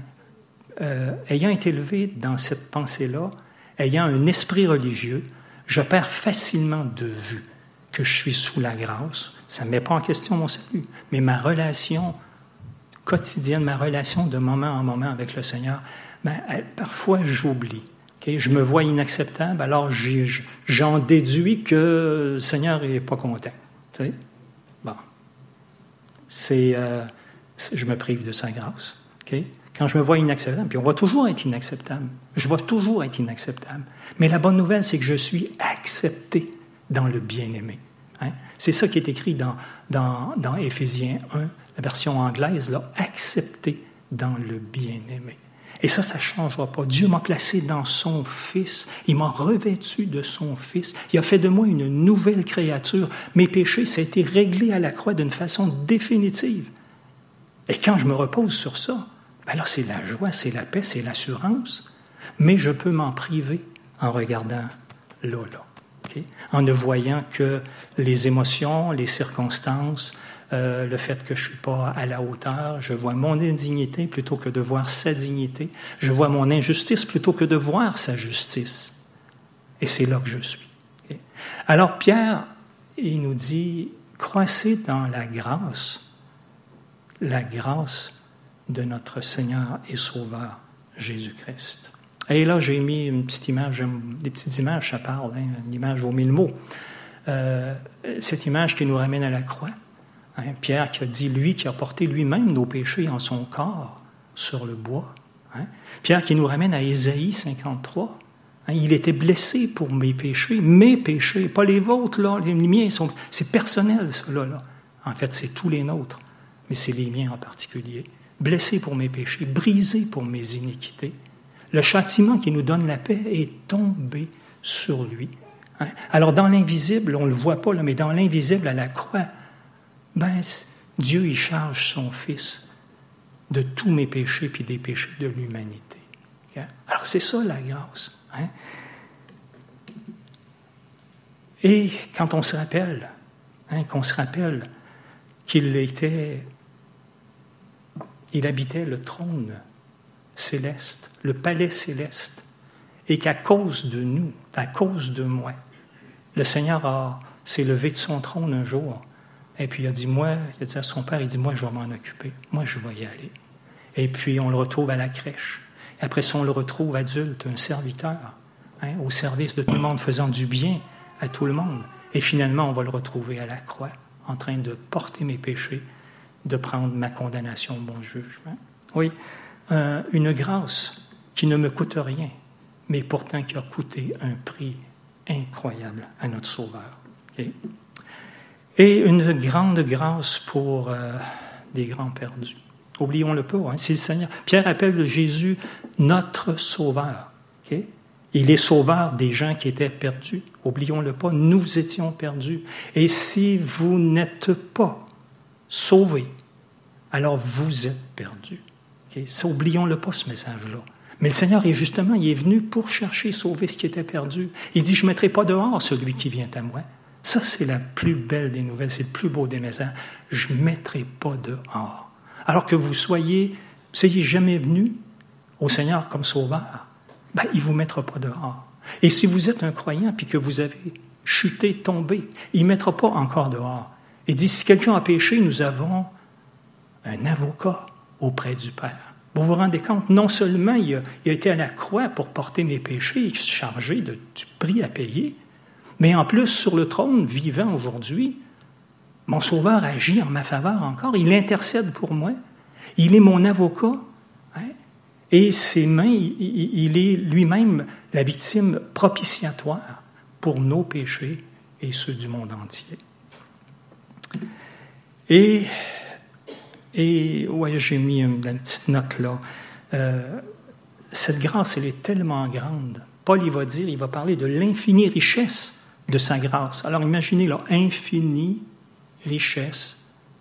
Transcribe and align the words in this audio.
ayant 1.29 1.51
été 1.51 1.71
élevé 1.71 2.07
dans 2.07 2.39
cette 2.39 2.71
pensée-là, 2.71 3.31
ayant 3.79 4.05
un 4.05 4.27
esprit 4.27 4.67
religieux, 4.67 5.25
je 5.67 5.81
perds 5.81 6.11
facilement 6.11 6.85
de 6.85 7.07
vue 7.07 7.43
que 7.93 8.05
je 8.05 8.15
suis 8.15 8.35
sous 8.35 8.61
la 8.61 8.77
grâce. 8.77 9.33
Ça 9.49 9.65
ne 9.65 9.71
met 9.71 9.81
pas 9.81 9.95
en 9.95 10.01
question 10.01 10.37
mon 10.37 10.49
salut, 10.49 10.83
mais 11.11 11.21
ma 11.21 11.39
relation 11.39 12.15
quotidienne, 13.09 13.65
ma 13.65 13.79
relation 13.79 14.27
de 14.27 14.37
moment 14.37 14.71
en 14.71 14.85
moment 14.85 15.11
avec 15.11 15.35
le 15.35 15.43
Seigneur, 15.43 15.81
ben, 16.25 16.37
parfois 16.77 17.21
j'oublie. 17.25 17.83
Je 18.27 18.51
me 18.51 18.61
vois 18.61 18.83
inacceptable, 18.83 19.63
alors 19.63 19.91
j'en 20.67 20.99
déduis 20.99 21.63
que 21.63 22.33
le 22.35 22.41
Seigneur 22.41 22.83
n'est 22.83 23.01
pas 23.01 23.17
content. 23.17 23.53
Bon. 24.85 24.93
C'est, 26.29 26.75
euh, 26.77 27.07
je 27.73 27.87
me 27.87 27.97
prive 27.97 28.27
de 28.27 28.33
sa 28.33 28.51
grâce. 28.51 28.99
Quand 29.79 29.89
je 29.89 29.97
me 29.97 30.03
vois 30.03 30.19
inacceptable, 30.19 30.69
puis 30.69 30.77
on 30.77 30.83
va 30.83 30.93
toujours 30.93 31.27
être 31.29 31.47
inacceptable. 31.47 32.07
Je 32.37 32.47
vais 32.47 32.57
toujours 32.59 33.03
être 33.03 33.19
inacceptable. 33.19 33.85
Mais 34.19 34.29
la 34.29 34.39
bonne 34.39 34.57
nouvelle, 34.57 34.85
c'est 34.85 34.99
que 34.99 35.05
je 35.05 35.15
suis 35.15 35.51
accepté 35.59 36.51
dans 36.91 37.09
le 37.09 37.21
bien-aimé. 37.21 37.79
Hein? 38.21 38.31
C'est 38.57 38.73
ça 38.73 38.89
qui 38.89 38.99
est 38.99 39.09
écrit 39.09 39.35
dans, 39.35 39.57
dans, 39.91 40.35
dans 40.37 40.57
Éphésiens 40.57 41.19
1, 41.33 41.39
la 41.39 41.49
version 41.79 42.19
anglaise, 42.19 42.71
là, 42.71 42.93
dans 44.11 44.35
le 44.49 44.59
bien-aimé. 44.59 45.37
Et 45.81 45.89
ça, 45.89 46.03
ça 46.03 46.17
ne 46.17 46.21
changera 46.21 46.67
pas. 46.67 46.85
Dieu 46.85 47.07
m'a 47.07 47.21
placé 47.21 47.61
dans 47.61 47.85
son 47.85 48.25
Fils. 48.25 48.89
Il 49.07 49.17
m'a 49.17 49.29
revêtu 49.29 50.07
de 50.07 50.23
son 50.23 50.57
Fils. 50.57 50.95
Il 51.13 51.19
a 51.19 51.23
fait 51.23 51.39
de 51.39 51.49
moi 51.49 51.69
une 51.69 51.87
nouvelle 52.05 52.45
créature. 52.45 53.09
Mes 53.37 53.47
péchés, 53.47 53.87
ça 53.87 54.01
a 54.01 54.05
été 54.05 54.23
réglé 54.23 54.73
à 54.73 54.81
la 54.81 54.91
croix 54.91 55.15
d'une 55.15 55.31
façon 55.31 55.69
définitive. 55.87 56.69
Et 57.69 57.79
quand 57.79 57.99
je 57.99 58.07
me 58.07 58.15
repose 58.15 58.55
sur 58.55 58.77
ça, 58.77 59.07
ben 59.47 59.63
c'est 59.65 59.87
la 59.87 60.05
joie, 60.05 60.33
c'est 60.33 60.51
la 60.51 60.63
paix, 60.63 60.83
c'est 60.83 61.03
l'assurance. 61.03 61.93
Mais 62.39 62.59
je 62.59 62.71
peux 62.71 62.91
m'en 62.91 63.13
priver 63.13 63.65
en 64.01 64.11
regardant 64.11 64.65
là, 65.23 65.39
en 66.53 66.63
ne 66.63 66.73
voyant 66.73 67.25
que 67.31 67.61
les 67.97 68.27
émotions, 68.27 68.93
les 68.93 69.07
circonstances, 69.07 70.13
euh, 70.53 70.87
le 70.87 70.97
fait 70.97 71.25
que 71.25 71.35
je 71.35 71.51
suis 71.51 71.59
pas 71.59 71.93
à 71.95 72.07
la 72.07 72.23
hauteur, 72.23 72.81
je 72.81 72.95
vois 72.95 73.15
mon 73.15 73.39
indignité 73.39 74.07
plutôt 74.07 74.37
que 74.37 74.49
de 74.49 74.61
voir 74.61 74.89
sa 74.89 75.13
dignité, 75.13 75.71
je 75.99 76.11
vois 76.11 76.29
mon 76.29 76.51
injustice 76.51 77.05
plutôt 77.05 77.33
que 77.33 77.45
de 77.45 77.57
voir 77.57 77.99
sa 77.99 78.17
justice. 78.17 79.07
Et 79.81 79.87
c'est 79.87 80.07
là 80.07 80.19
que 80.19 80.29
je 80.29 80.39
suis. 80.39 80.67
Alors 81.67 81.99
Pierre, 81.99 82.47
il 82.97 83.21
nous 83.21 83.35
dit, 83.35 83.91
croissez 84.17 84.77
dans 84.77 85.07
la 85.07 85.27
grâce, 85.27 86.07
la 87.21 87.43
grâce 87.43 88.15
de 88.69 88.83
notre 88.83 89.21
Seigneur 89.21 89.81
et 89.89 89.97
Sauveur 89.97 90.59
Jésus-Christ. 90.97 91.93
Et 92.31 92.45
là, 92.45 92.61
j'ai 92.61 92.79
mis 92.81 93.07
une 93.07 93.25
petite 93.25 93.49
image, 93.49 93.83
des 94.21 94.31
petites 94.31 94.59
images, 94.59 94.91
ça 94.91 94.99
parle, 94.99 95.33
hein, 95.35 95.47
une 95.67 95.75
image 95.75 96.01
vaut 96.01 96.13
mille 96.13 96.33
mots. 96.33 96.51
Euh, 97.29 97.75
cette 98.21 98.47
image 98.47 98.75
qui 98.75 98.87
nous 98.87 98.97
ramène 98.97 99.23
à 99.23 99.31
la 99.31 99.43
croix. 99.43 99.71
Hein, 100.37 100.53
Pierre 100.61 100.91
qui 100.91 101.05
a 101.05 101.07
dit, 101.07 101.29
lui 101.29 101.55
qui 101.55 101.69
a 101.69 101.73
porté 101.73 102.07
lui-même 102.07 102.53
nos 102.53 102.67
péchés 102.67 103.09
en 103.09 103.19
son 103.19 103.45
corps 103.45 104.03
sur 104.35 104.67
le 104.67 104.75
bois. 104.75 105.15
Hein. 105.55 105.67
Pierre 106.03 106.23
qui 106.23 106.35
nous 106.35 106.47
ramène 106.47 106.75
à 106.75 106.83
Ésaïe 106.83 107.33
53. 107.33 108.19
il 108.69 108.93
était 108.93 109.13
blessé 109.13 109.69
pour 109.69 109.93
mes 109.93 110.15
péchés, 110.15 110.61
mes 110.61 110.97
péchés, 110.97 111.49
pas 111.49 111.65
les 111.65 111.81
vôtres, 111.81 112.21
là, 112.21 112.39
les 112.45 112.55
miens, 112.55 112.89
sont, 112.91 113.11
c'est 113.31 113.51
personnel, 113.51 114.13
cela, 114.15 114.45
là. 114.47 114.59
En 115.05 115.15
fait, 115.15 115.33
c'est 115.33 115.49
tous 115.49 115.71
les 115.71 115.83
nôtres, 115.83 116.21
mais 116.69 116.77
c'est 116.77 116.93
les 116.93 117.11
miens 117.11 117.33
en 117.33 117.39
particulier. 117.39 118.05
Blessé 118.41 118.79
pour 118.81 118.95
mes 118.95 119.09
péchés, 119.09 119.47
brisé 119.47 120.07
pour 120.07 120.23
mes 120.23 120.55
iniquités. 120.55 121.13
Le 121.73 121.83
châtiment 121.83 122.39
qui 122.39 122.51
nous 122.51 122.63
donne 122.63 122.87
la 122.87 122.97
paix 122.97 123.21
est 123.31 123.67
tombé 123.69 124.29
sur 124.63 125.05
lui. 125.05 125.29
Hein? 125.81 125.89
Alors 126.11 126.33
dans 126.33 126.49
l'invisible, 126.49 127.17
on 127.17 127.25
ne 127.25 127.29
le 127.29 127.35
voit 127.35 127.61
pas, 127.61 127.73
mais 127.75 127.95
dans 127.95 128.13
l'invisible 128.13 128.69
à 128.69 128.75
la 128.75 128.89
croix, 128.89 129.27
ben, 130.17 130.41
Dieu 130.99 131.27
y 131.27 131.35
charge 131.35 131.93
son 131.93 132.11
Fils 132.11 132.69
de 133.51 133.63
tous 133.63 133.91
mes 133.91 134.07
péchés 134.07 134.49
puis 134.49 134.65
des 134.65 134.79
péchés 134.79 135.11
de 135.21 135.29
l'humanité. 135.29 135.99
Alors 136.89 137.07
c'est 137.07 137.21
ça 137.21 137.43
la 137.45 137.61
grâce. 137.61 138.19
Hein? 138.35 138.49
Et 141.63 141.91
quand 142.17 142.35
on 142.35 142.43
se 142.43 142.57
rappelle, 142.57 143.11
hein, 143.71 143.85
qu'on 143.85 144.03
se 144.03 144.15
rappelle 144.15 144.69
qu'il 145.47 145.77
était, 145.77 146.45
il 148.33 148.47
habitait 148.47 148.85
le 148.85 149.01
trône 149.01 149.55
céleste, 150.41 151.11
le 151.23 151.35
palais 151.35 151.71
céleste, 151.71 152.45
et 153.09 153.19
qu'à 153.19 153.35
cause 153.35 153.91
de 153.91 154.03
nous, 154.03 154.33
à 154.55 154.67
cause 154.67 155.13
de 155.13 155.25
moi, 155.25 155.53
le 156.37 156.45
Seigneur 156.45 157.21
s'est 157.45 157.65
levé 157.65 157.91
de 157.91 157.97
son 157.97 158.21
trône 158.21 158.55
un 158.55 158.65
jour, 158.65 159.05
et 159.59 159.67
puis 159.67 159.83
il 159.83 159.87
a 159.87 159.93
dit, 159.93 160.07
moi, 160.07 160.37
il 160.59 160.63
a 160.63 160.67
dit 160.67 160.79
à 160.79 160.83
son 160.83 161.03
père, 161.03 161.21
il 161.21 161.29
dit, 161.29 161.39
moi, 161.39 161.55
je 161.55 161.67
vais 161.67 161.73
m'en 161.73 161.91
occuper, 161.91 162.33
moi, 162.53 162.65
je 162.65 162.79
vais 162.79 162.95
y 162.95 163.07
aller. 163.07 163.33
Et 163.97 164.07
puis 164.09 164.39
on 164.39 164.51
le 164.51 164.57
retrouve 164.57 164.91
à 164.91 164.97
la 164.97 165.09
crèche. 165.09 165.63
Après 166.01 166.23
ça, 166.23 166.39
on 166.39 166.45
le 166.45 166.53
retrouve 166.53 166.95
adulte, 166.95 167.47
un 167.53 167.57
serviteur, 167.57 168.35
hein, 168.83 168.95
au 169.05 169.11
service 169.11 169.57
de 169.57 169.63
tout 169.63 169.75
le 169.75 169.81
monde, 169.81 169.99
faisant 169.99 170.29
du 170.29 170.47
bien 170.47 170.81
à 171.21 171.29
tout 171.29 171.47
le 171.47 171.53
monde. 171.53 171.83
Et 172.15 172.21
finalement, 172.21 172.69
on 172.69 172.73
va 172.73 172.85
le 172.85 172.91
retrouver 172.91 173.41
à 173.41 173.47
la 173.47 173.57
croix, 173.57 173.91
en 174.29 174.37
train 174.37 174.59
de 174.59 174.75
porter 174.75 175.25
mes 175.25 175.39
péchés, 175.39 175.83
de 176.45 176.57
prendre 176.57 176.95
ma 176.95 177.11
condamnation 177.11 177.77
au 177.77 177.81
bon 177.81 178.01
jugement. 178.01 178.57
Oui, 178.95 179.11
une 179.71 180.33
grâce 180.33 181.01
qui 181.35 181.47
ne 181.47 181.57
me 181.57 181.71
coûte 181.71 181.97
rien, 181.97 182.31
mais 182.89 183.03
pourtant 183.03 183.43
qui 183.43 183.57
a 183.57 183.63
coûté 183.63 184.15
un 184.21 184.35
prix 184.45 184.77
incroyable 185.29 186.05
à 186.21 186.29
notre 186.29 186.47
Sauveur. 186.47 186.91
Et 188.79 188.99
une 188.99 189.33
grande 189.35 189.81
grâce 189.81 190.39
pour 190.39 190.89
euh, 190.89 191.13
des 191.75 191.87
grands 191.87 192.11
perdus. 192.11 192.57
Oublions-le 193.01 193.43
pas, 193.43 193.59
hein, 193.59 193.77
c'est 193.77 193.93
le 193.93 193.99
Seigneur. 193.99 194.29
Pierre 194.47 194.67
appelle 194.67 195.05
Jésus 195.05 195.57
notre 195.99 196.59
Sauveur. 196.59 197.33
Il 198.35 198.51
est 198.51 198.57
sauveur 198.57 199.13
des 199.13 199.33
gens 199.33 199.55
qui 199.55 199.69
étaient 199.69 199.89
perdus. 199.89 200.43
Oublions-le 200.65 201.13
pas, 201.13 201.31
nous 201.33 201.79
étions 201.79 202.13
perdus. 202.13 202.63
Et 202.95 203.09
si 203.09 203.57
vous 203.57 203.99
n'êtes 203.99 204.53
pas 204.53 205.07
sauvés, 205.69 206.27
alors 207.11 207.37
vous 207.37 207.87
êtes 207.87 208.01
perdus. 208.15 208.61
Oublions-le 209.45 209.99
pas, 209.99 210.13
ce 210.13 210.29
message-là. 210.29 210.79
Mais 211.21 211.29
le 211.29 211.35
Seigneur 211.35 211.67
est 211.67 211.73
justement, 211.73 212.15
il 212.15 212.29
est 212.29 212.35
venu 212.35 212.61
pour 212.61 212.89
chercher, 212.89 213.33
sauver 213.33 213.67
ce 213.67 213.77
qui 213.77 213.87
était 213.87 214.05
perdu. 214.05 214.51
Il 214.75 214.83
dit, 214.83 214.95
je 214.95 215.05
ne 215.05 215.09
mettrai 215.09 215.29
pas 215.29 215.45
dehors 215.45 215.83
celui 215.83 216.15
qui 216.15 216.29
vient 216.29 216.49
à 216.55 216.63
moi. 216.63 216.83
Ça, 217.23 217.41
c'est 217.41 217.65
la 217.65 217.79
plus 217.79 218.15
belle 218.15 218.53
des 218.53 218.63
nouvelles, 218.63 218.91
c'est 218.91 219.03
le 219.03 219.09
plus 219.09 219.29
beau 219.29 219.47
des 219.49 219.59
messages. 219.59 219.93
Je 220.31 220.53
ne 220.53 220.63
mettrai 220.63 221.05
pas 221.05 221.37
dehors. 221.37 222.11
Alors 222.47 222.67
que 222.67 222.77
vous 222.77 222.95
soyez, 222.95 223.57
soyez 223.93 224.23
jamais 224.23 224.59
venu 224.59 224.93
au 225.61 225.69
Seigneur 225.69 226.09
comme 226.09 226.25
sauveur, 226.25 226.87
ben, 227.35 227.45
il 227.53 227.59
ne 227.59 227.65
vous 227.65 227.75
mettra 227.75 228.03
pas 228.05 228.19
dehors. 228.21 228.65
Et 229.03 229.11
si 229.11 229.27
vous 229.27 229.51
êtes 229.51 229.63
un 229.65 229.73
croyant 229.73 230.13
puis 230.13 230.27
que 230.27 230.39
vous 230.39 230.61
avez 230.61 230.95
chuté, 231.25 231.75
tombé, 231.75 232.29
il 232.55 232.63
ne 232.63 232.69
mettra 232.69 232.97
pas 232.97 233.09
encore 233.09 233.51
dehors. 233.51 233.91
Il 234.29 234.35
dit, 234.35 234.49
si 234.49 234.65
quelqu'un 234.65 234.95
a 234.95 235.01
péché, 235.01 235.41
nous 235.41 235.63
avons 235.63 236.07
un 237.05 237.27
avocat 237.27 237.87
auprès 238.21 238.55
du 238.55 238.71
Père. 238.71 239.15
Vous 239.35 239.43
vous 239.43 239.55
rendez 239.55 239.79
compte, 239.79 240.11
non 240.11 240.29
seulement 240.29 240.75
il 240.75 240.97
a, 240.97 241.03
été 241.25 241.51
à 241.51 241.55
la 241.55 241.69
croix 241.69 242.09
pour 242.09 242.29
porter 242.29 242.65
mes 242.65 242.79
péchés 242.79 243.27
et 243.27 243.35
chargé 243.35 244.01
de, 244.01 244.19
du 244.35 244.47
prix 244.59 244.83
à 244.83 244.89
payer, 244.89 245.37
mais 246.01 246.15
en 246.15 246.25
plus, 246.25 246.47
sur 246.47 246.77
le 246.77 246.89
trône, 246.89 247.27
vivant 247.27 247.75
aujourd'hui, 247.75 248.39
mon 249.27 249.41
Sauveur 249.41 249.85
agit 249.85 250.23
en 250.23 250.27
ma 250.27 250.45
faveur 250.45 250.83
encore. 250.83 251.17
Il 251.17 251.33
intercède 251.33 251.93
pour 251.93 252.15
moi. 252.15 252.33
Il 252.97 253.15
est 253.15 253.21
mon 253.21 253.45
avocat. 253.45 254.01
Hein, 254.55 254.71
et 255.31 255.51
ses 255.51 255.87
mains, 255.87 256.05
il 256.07 256.97
est 256.97 257.17
lui-même 257.17 257.87
la 258.15 258.23
victime 258.23 258.81
propitiatoire 258.95 260.03
pour 260.41 260.61
nos 260.61 260.85
péchés 260.85 261.45
et 261.83 261.93
ceux 261.93 262.15
du 262.15 262.29
monde 262.29 262.53
entier. 262.53 262.97
Et 265.29 265.65
et 266.95 267.47
ouais, 267.49 267.79
j'ai 267.79 267.99
mis 267.99 268.21
une, 268.21 268.41
petite 268.41 268.89
note 268.89 269.19
là. 269.19 269.41
Euh, 269.95 270.41
cette 271.11 271.39
grâce, 271.39 271.77
elle 271.77 271.87
est 271.87 272.03
tellement 272.03 272.49
grande. 272.49 273.03
Paul, 273.25 273.43
il 273.43 273.51
va 273.51 273.65
dire, 273.65 273.89
il 273.89 273.99
va 273.99 274.09
parler 274.09 274.37
de 274.37 274.47
l'infinie 274.47 275.09
richesse 275.09 275.85
de 276.09 276.19
sa 276.19 276.39
grâce. 276.39 276.85
Alors 276.85 277.03
imaginez, 277.03 277.47
là, 277.47 277.59
infinie 277.71 278.63
richesse 279.25 279.99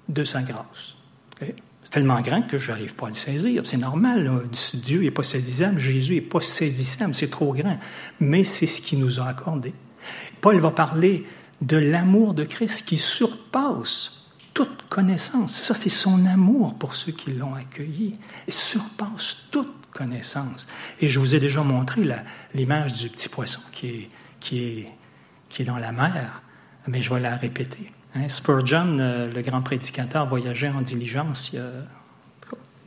de 0.07 0.23
sa 0.23 0.41
grâce. 0.41 0.95
C'est 1.39 1.91
tellement 1.91 2.19
grand 2.21 2.41
que 2.41 2.57
je 2.57 2.71
n'arrive 2.71 2.95
pas 2.95 3.07
à 3.07 3.09
le 3.09 3.15
saisir. 3.15 3.63
C'est 3.65 3.77
normal. 3.77 4.43
Dieu 4.73 5.01
n'est 5.01 5.11
pas 5.11 5.23
saisissable, 5.23 5.79
Jésus 5.79 6.15
n'est 6.15 6.21
pas 6.21 6.41
saisissable, 6.41 7.15
c'est 7.15 7.29
trop 7.29 7.53
grand. 7.53 7.77
Mais 8.19 8.43
c'est 8.43 8.65
ce 8.65 8.81
qu'il 8.81 8.99
nous 8.99 9.19
a 9.19 9.27
accordé. 9.27 9.73
Paul 10.41 10.59
va 10.59 10.71
parler 10.71 11.25
de 11.61 11.77
l'amour 11.77 12.33
de 12.33 12.43
Christ 12.43 12.87
qui 12.87 12.97
surpasse 12.97 14.16
toute 14.57 14.89
connaissance. 14.89 15.53
Ça, 15.53 15.75
c'est 15.75 15.87
son 15.87 16.25
amour 16.25 16.73
pour 16.79 16.95
ceux 16.95 17.11
qui 17.11 17.31
l'ont 17.31 17.53
accueilli. 17.53 18.17
Et 18.47 18.51
surpasse 18.51 19.49
toute 19.51 19.85
connaissance. 19.91 20.67
Et 20.99 21.09
je 21.09 21.19
vous 21.19 21.35
ai 21.35 21.39
déjà 21.39 21.61
montré 21.61 22.01
l'image 22.55 22.93
du 22.93 23.07
petit 23.09 23.29
poisson 23.29 23.61
qui 23.71 23.87
est, 23.87 24.09
qui, 24.39 24.63
est, 24.63 24.85
qui 25.47 25.61
est 25.61 25.65
dans 25.65 25.77
la 25.77 25.91
mer, 25.91 26.41
mais 26.87 27.03
je 27.03 27.13
vais 27.13 27.19
la 27.19 27.35
répéter. 27.35 27.93
Hein, 28.15 28.29
Spurgeon, 28.29 28.97
euh, 28.97 29.29
le 29.29 29.41
grand 29.43 29.61
prédicateur, 29.61 30.25
voyageait 30.25 30.69
en 30.69 30.81
diligence 30.81 31.51
il 31.53 31.57
y, 31.57 31.59
a, 31.59 31.69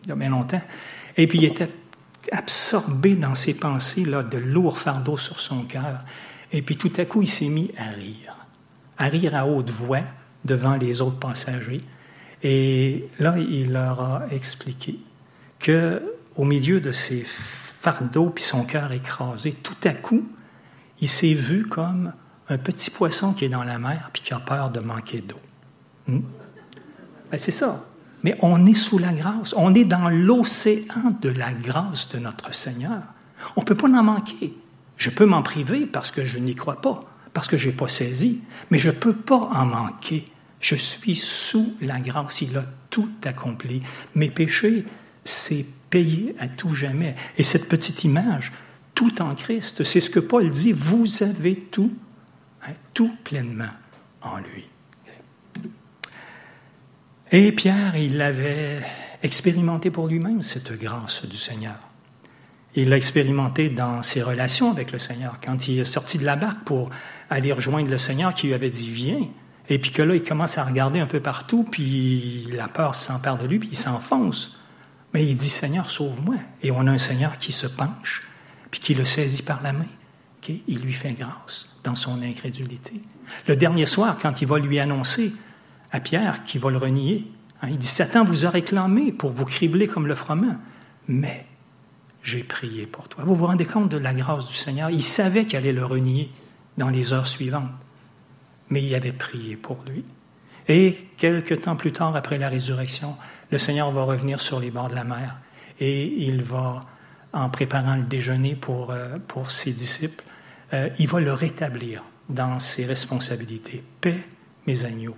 il 0.03 0.09
y 0.09 0.13
a 0.13 0.17
bien 0.17 0.31
longtemps. 0.31 0.63
Et 1.17 1.29
puis 1.29 1.39
il 1.39 1.45
était 1.45 1.71
absorbé 2.33 3.15
dans 3.15 3.37
ses 3.37 3.55
pensées, 3.55 4.05
là, 4.05 4.25
de 4.25 4.39
lourds 4.39 4.81
fardeaux 4.81 5.19
sur 5.19 5.39
son 5.39 5.63
cœur. 5.63 6.05
Et 6.51 6.63
puis 6.63 6.77
tout 6.77 6.93
à 6.97 7.05
coup, 7.05 7.23
il 7.23 7.31
s'est 7.31 7.49
mis 7.49 7.71
à 7.79 7.91
rire, 7.91 8.35
à 8.99 9.05
rire 9.05 9.37
à 9.37 9.47
haute 9.47 9.71
voix 9.71 10.03
devant 10.44 10.76
les 10.76 11.00
autres 11.00 11.18
passagers. 11.18 11.81
Et 12.42 13.09
là, 13.18 13.37
il 13.38 13.72
leur 13.72 14.00
a 14.00 14.22
expliqué 14.31 14.98
que, 15.59 16.03
au 16.37 16.44
milieu 16.44 16.81
de 16.81 16.92
ses 16.92 17.24
fardeaux 17.26 18.31
puis 18.31 18.44
son 18.44 18.64
cœur 18.64 18.92
écrasé, 18.92 19.53
tout 19.53 19.76
à 19.85 19.92
coup, 19.92 20.26
il 21.00 21.09
s'est 21.09 21.35
vu 21.35 21.66
comme 21.66 22.12
un 22.48 22.59
petit 22.59 22.90
poisson 22.90 23.33
qui 23.33 23.44
est 23.44 23.50
dans 23.50 23.64
la 23.64 23.79
mer 23.79 24.11
puis 24.12 24.22
qui 24.22 24.35
a 24.35 24.40
peur 24.40 24.70
de 24.70 24.81
manquer 24.81 25.20
d'eau. 25.20 25.40
Hmm? 26.07 26.20
Ben, 27.31 27.38
c'est 27.38 27.50
ça. 27.50 27.85
Mais 28.22 28.37
on 28.40 28.66
est 28.66 28.74
sous 28.74 28.98
la 28.98 29.12
grâce. 29.12 29.55
On 29.57 29.74
est 29.74 29.85
dans 29.85 30.09
l'océan 30.11 31.16
de 31.22 31.31
la 31.31 31.53
grâce 31.53 32.09
de 32.11 32.18
notre 32.18 32.55
Seigneur. 32.55 33.03
On 33.57 33.61
ne 33.61 33.66
peut 33.66 33.74
pas 33.74 33.88
en 33.88 34.03
manquer. 34.03 34.55
Je 34.96 35.09
peux 35.09 35.24
m'en 35.24 35.42
priver 35.42 35.87
parce 35.87 36.11
que 36.11 36.24
je 36.24 36.38
n'y 36.38 36.55
crois 36.55 36.83
pas, 36.83 37.05
parce 37.33 37.49
que 37.49 37.57
je 37.57 37.69
n'ai 37.69 37.75
pas 37.75 37.88
saisi, 37.88 38.43
mais 38.71 38.79
je 38.79 38.88
ne 38.88 38.95
peux 38.95 39.16
pas 39.16 39.51
en 39.53 39.66
manquer. 39.66 40.31
Je 40.61 40.75
suis 40.75 41.16
sous 41.16 41.75
la 41.81 42.01
grâce. 42.01 42.43
Il 42.43 42.57
a 42.57 42.64
tout 42.90 43.11
accompli. 43.25 43.83
Mes 44.14 44.31
péchés, 44.31 44.85
c'est 45.25 45.64
payé 45.88 46.35
à 46.38 46.49
tout 46.49 46.75
jamais. 46.75 47.14
Et 47.38 47.43
cette 47.43 47.69
petite 47.69 48.05
image, 48.05 48.53
tout 48.95 49.23
en 49.23 49.35
Christ, 49.35 49.85
c'est 49.85 50.01
ce 50.01 50.11
que 50.11 50.21
Paul 50.21 50.49
dit, 50.51 50.73
vous 50.73 51.23
avez 51.23 51.57
tout 51.57 51.93
Hein, 52.62 52.73
tout 52.93 53.11
pleinement 53.25 53.73
en 54.23 54.38
lui. 54.38 54.69
Et 57.33 57.53
Pierre, 57.53 57.97
il 57.97 58.16
l'avait 58.16 58.81
expérimenté 59.23 59.90
pour 59.90 60.09
lui-même, 60.09 60.43
cette 60.43 60.73
grâce 60.73 61.25
du 61.27 61.37
Seigneur. 61.37 61.79
Il 62.77 62.89
l'a 62.89 62.97
expérimenté 62.97 63.69
dans 63.69 64.03
ses 64.03 64.23
relations 64.23 64.71
avec 64.71 64.93
le 64.93 64.99
Seigneur, 64.99 65.39
quand 65.45 65.69
il 65.69 65.81
est 65.81 65.85
sorti 65.85 66.19
de 66.19 66.25
la 66.25 66.37
barque 66.37 66.65
pour 66.65 66.91
aller 67.29 67.53
rejoindre 67.53 67.91
le 67.91 67.99
Seigneur 67.99 68.33
qui 68.35 68.47
lui 68.47 68.55
avait 68.55 68.71
dit 68.71 68.91
Viens. 68.91 69.27
Et 69.69 69.79
puis 69.79 69.93
que 69.93 70.03
là, 70.03 70.15
il 70.15 70.25
commence 70.25 70.59
à 70.59 70.65
regarder 70.65 70.99
un 70.99 71.07
peu 71.07 71.21
partout, 71.21 71.65
puis 71.65 72.49
la 72.53 72.69
peur 72.69 72.95
s'empare 72.95 73.39
de 73.39 73.47
lui, 73.47 73.59
puis 73.59 73.71
il 73.73 73.79
s'enfonce. 73.79 74.59
Mais 75.15 75.25
il 75.25 75.35
dit 75.37 75.49
Seigneur, 75.49 75.91
sauve-moi. 75.91 76.37
Et 76.63 76.71
on 76.71 76.87
a 76.87 76.91
un 76.91 76.99
Seigneur 76.99 77.39
qui 77.39 77.53
se 77.53 77.67
penche, 77.67 78.27
puis 78.71 78.81
qui 78.81 78.95
le 78.95 79.05
saisit 79.05 79.43
par 79.43 79.63
la 79.63 79.73
main. 79.73 79.87
Il 80.67 80.81
lui 80.81 80.93
fait 80.93 81.13
grâce 81.13 81.69
dans 81.85 81.95
son 81.95 82.23
incrédulité. 82.23 82.95
Le 83.47 83.57
dernier 83.57 83.87
soir, 83.87 84.17
quand 84.21 84.43
il 84.43 84.49
va 84.49 84.59
lui 84.59 84.79
annoncer 84.79 85.33
à 85.93 86.01
Pierre 86.01 86.45
qu'il 86.45 86.61
va 86.61 86.71
le 86.71 86.79
renier, 86.79 87.31
hein, 87.63 87.69
il 87.71 87.79
dit, 87.79 87.87
Satan 87.87 88.25
vous 88.25 88.47
a 88.47 88.51
réclamé 88.51 89.13
pour 89.13 89.31
vous 89.31 89.45
cribler 89.45 89.87
comme 89.87 90.07
le 90.07 90.15
froment, 90.15 90.57
mais 91.09 91.47
j'ai 92.23 92.43
prié 92.43 92.87
pour 92.87 93.09
toi. 93.09 93.25
Vous 93.25 93.35
vous 93.35 93.47
rendez 93.47 93.67
compte 93.67 93.89
de 93.89 93.97
la 93.97 94.13
grâce 94.13 94.47
du 94.47 94.55
Seigneur? 94.55 94.91
Il 94.91 95.03
savait 95.03 95.45
qu'il 95.47 95.59
allait 95.59 95.73
le 95.73 95.85
renier 95.85 96.31
dans 96.77 96.91
les 96.91 97.13
heures 97.13 97.27
suivantes, 97.27 97.71
mais 98.69 98.83
il 98.83 98.95
avait 98.95 99.13
prié 99.13 99.57
pour 99.57 99.85
lui. 99.89 100.05
Et 100.69 100.97
quelque 101.17 101.55
temps 101.55 101.77
plus 101.77 101.93
tard, 101.93 102.15
après 102.15 102.39
la 102.39 102.49
résurrection, 102.49 103.17
le 103.51 103.59
Seigneur 103.59 103.91
va 103.91 104.03
revenir 104.03 104.41
sur 104.41 104.61
les 104.61 104.71
bords 104.71 104.89
de 104.89 104.95
la 104.95 105.05
mer 105.05 105.37
et 105.81 106.27
il 106.27 106.43
va, 106.43 106.87
en 107.33 107.49
préparant 107.49 107.97
le 107.97 108.05
déjeuner 108.05 108.55
pour, 108.55 108.91
euh, 108.91 109.17
pour 109.27 109.51
ses 109.51 109.73
disciples, 109.73 110.23
euh, 110.73 110.91
il 110.99 111.09
va 111.09 111.21
le 111.21 111.33
rétablir 111.33 112.05
dans 112.29 112.61
ses 112.61 112.85
responsabilités. 112.85 113.83
Paix 114.01 114.25
mes 114.67 114.85
agneaux, 114.85 115.17